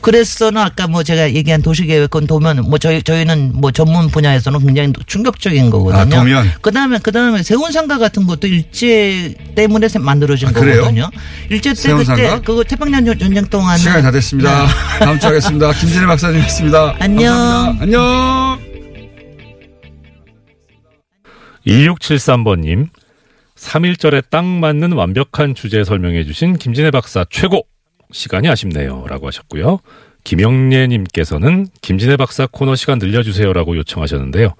[0.00, 5.70] 그래서는 아까 뭐 제가 얘기한 도시계획권 도면 뭐 저희 저희는 뭐 전문 분야에서는 굉장히 충격적인
[5.70, 6.00] 거거든요.
[6.00, 6.50] 아, 도면.
[6.60, 10.80] 그다음에 그다음에 세운상가 같은 것도 일제 때문에 세- 만들어진 아, 그래요?
[10.82, 11.08] 거거든요.
[11.50, 12.22] 일제 때 세운상가?
[12.22, 14.66] 그때 그거 태평양 전- 전쟁 동안에 시간이 다 됐습니다.
[14.98, 15.72] 다음 주에 하겠습니다.
[15.72, 16.96] 김진애 박사님이었습니다.
[16.98, 17.32] 안녕.
[17.34, 17.82] 감사합니다.
[17.82, 18.58] 안녕.
[21.66, 22.88] 2673번님,
[23.56, 27.66] 3.1절에 딱 맞는 완벽한 주제 설명해 주신 김진애 박사 최고!
[28.10, 29.06] 시간이 아쉽네요.
[29.08, 29.78] 라고 하셨고요.
[30.24, 34.54] 김영래 님께서는 김진애 박사 코너 시간 늘려주세요 라고 요청하셨는데요.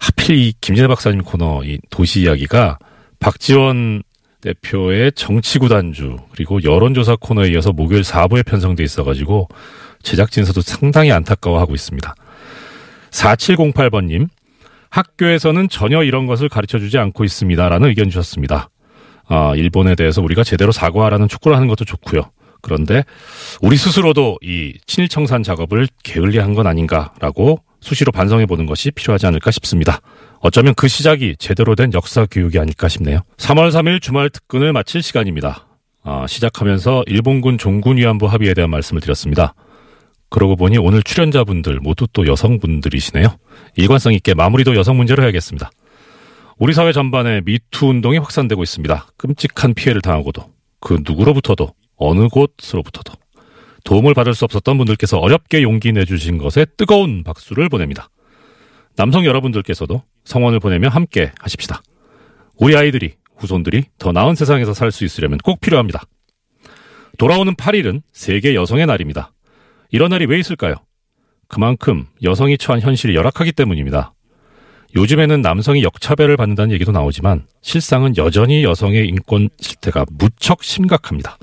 [0.00, 2.78] 하필 이 김진애 박사님 코너 이 도시 이야기가
[3.18, 4.02] 박지원
[4.40, 9.48] 대표의 정치구단주 그리고 여론조사 코너에 이어서 목요일 4부에 편성돼 있어가지고
[10.02, 12.14] 제작진에서도 상당히 안타까워하고 있습니다.
[13.10, 14.28] 4708번님
[14.96, 18.70] 학교에서는 전혀 이런 것을 가르쳐 주지 않고 있습니다라는 의견 주셨습니다.
[19.28, 22.22] 아, 일본에 대해서 우리가 제대로 사과하라는 촉구를 하는 것도 좋고요.
[22.62, 23.04] 그런데
[23.60, 29.50] 우리 스스로도 이 친일 청산 작업을 게을리한 건 아닌가라고 수시로 반성해 보는 것이 필요하지 않을까
[29.50, 30.00] 싶습니다.
[30.40, 33.20] 어쩌면 그 시작이 제대로 된 역사 교육이 아닐까 싶네요.
[33.36, 35.66] 3월 3일 주말 특근을 마칠 시간입니다.
[36.02, 39.54] 아, 시작하면서 일본군 종군 위안부 합의에 대한 말씀을 드렸습니다.
[40.28, 43.36] 그러고 보니 오늘 출연자분들 모두 또 여성분들이시네요.
[43.76, 45.70] 일관성 있게 마무리도 여성 문제로 해야겠습니다.
[46.58, 49.06] 우리 사회 전반에 미투 운동이 확산되고 있습니다.
[49.16, 50.50] 끔찍한 피해를 당하고도
[50.80, 53.12] 그 누구로부터도 어느 곳으로부터도
[53.84, 58.08] 도움을 받을 수 없었던 분들께서 어렵게 용기 내주신 것에 뜨거운 박수를 보냅니다.
[58.96, 61.82] 남성 여러분들께서도 성원을 보내며 함께 하십시다.
[62.58, 66.02] 우리 아이들이 후손들이 더 나은 세상에서 살 수 있으려면 꼭 필요합니다.
[67.18, 69.30] 돌아오는 8일은 세계 여성의 날입니다.
[69.90, 70.74] 이런 날이 왜 있을까요?
[71.48, 74.12] 그만큼 여성이 처한 현실이 열악하기 때문입니다.
[74.94, 81.38] 요즘에는 남성이 역차별을 받는다는 얘기도 나오지만 실상은 여전히 여성의 인권 실태가 무척 심각합니다.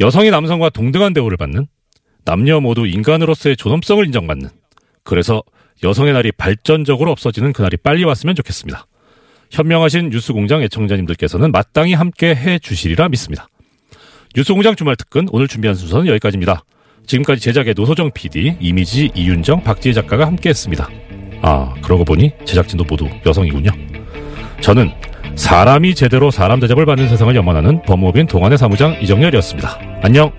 [0.00, 1.66] 여성이 남성과 동등한 대우를 받는
[2.24, 4.48] 남녀 모두 인간으로서의 존엄성을 인정받는
[5.04, 5.42] 그래서
[5.82, 8.86] 여성의 날이 발전적으로 없어지는 그날이 빨리 왔으면 좋겠습니다.
[9.50, 13.48] 현명하신 뉴스공장 애청자님들께서는 마땅히 함께 해 주시리라 믿습니다.
[14.34, 16.64] 뉴스공장 주말 특근 오늘 준비한 순서는 여기까지입니다.
[17.06, 20.88] 지금까지 제작의 노소정 PD, 이미지 이윤정, 박지혜 작가가 함께했습니다.
[21.42, 23.70] 아 그러고 보니 제작진도 모두 여성이군요.
[24.60, 24.90] 저는
[25.36, 30.00] 사람이 제대로 사람 대접을 받는 세상을 염원하는 법무법인 동안의 사무장 이정열이었습니다.
[30.02, 30.32] 안녕.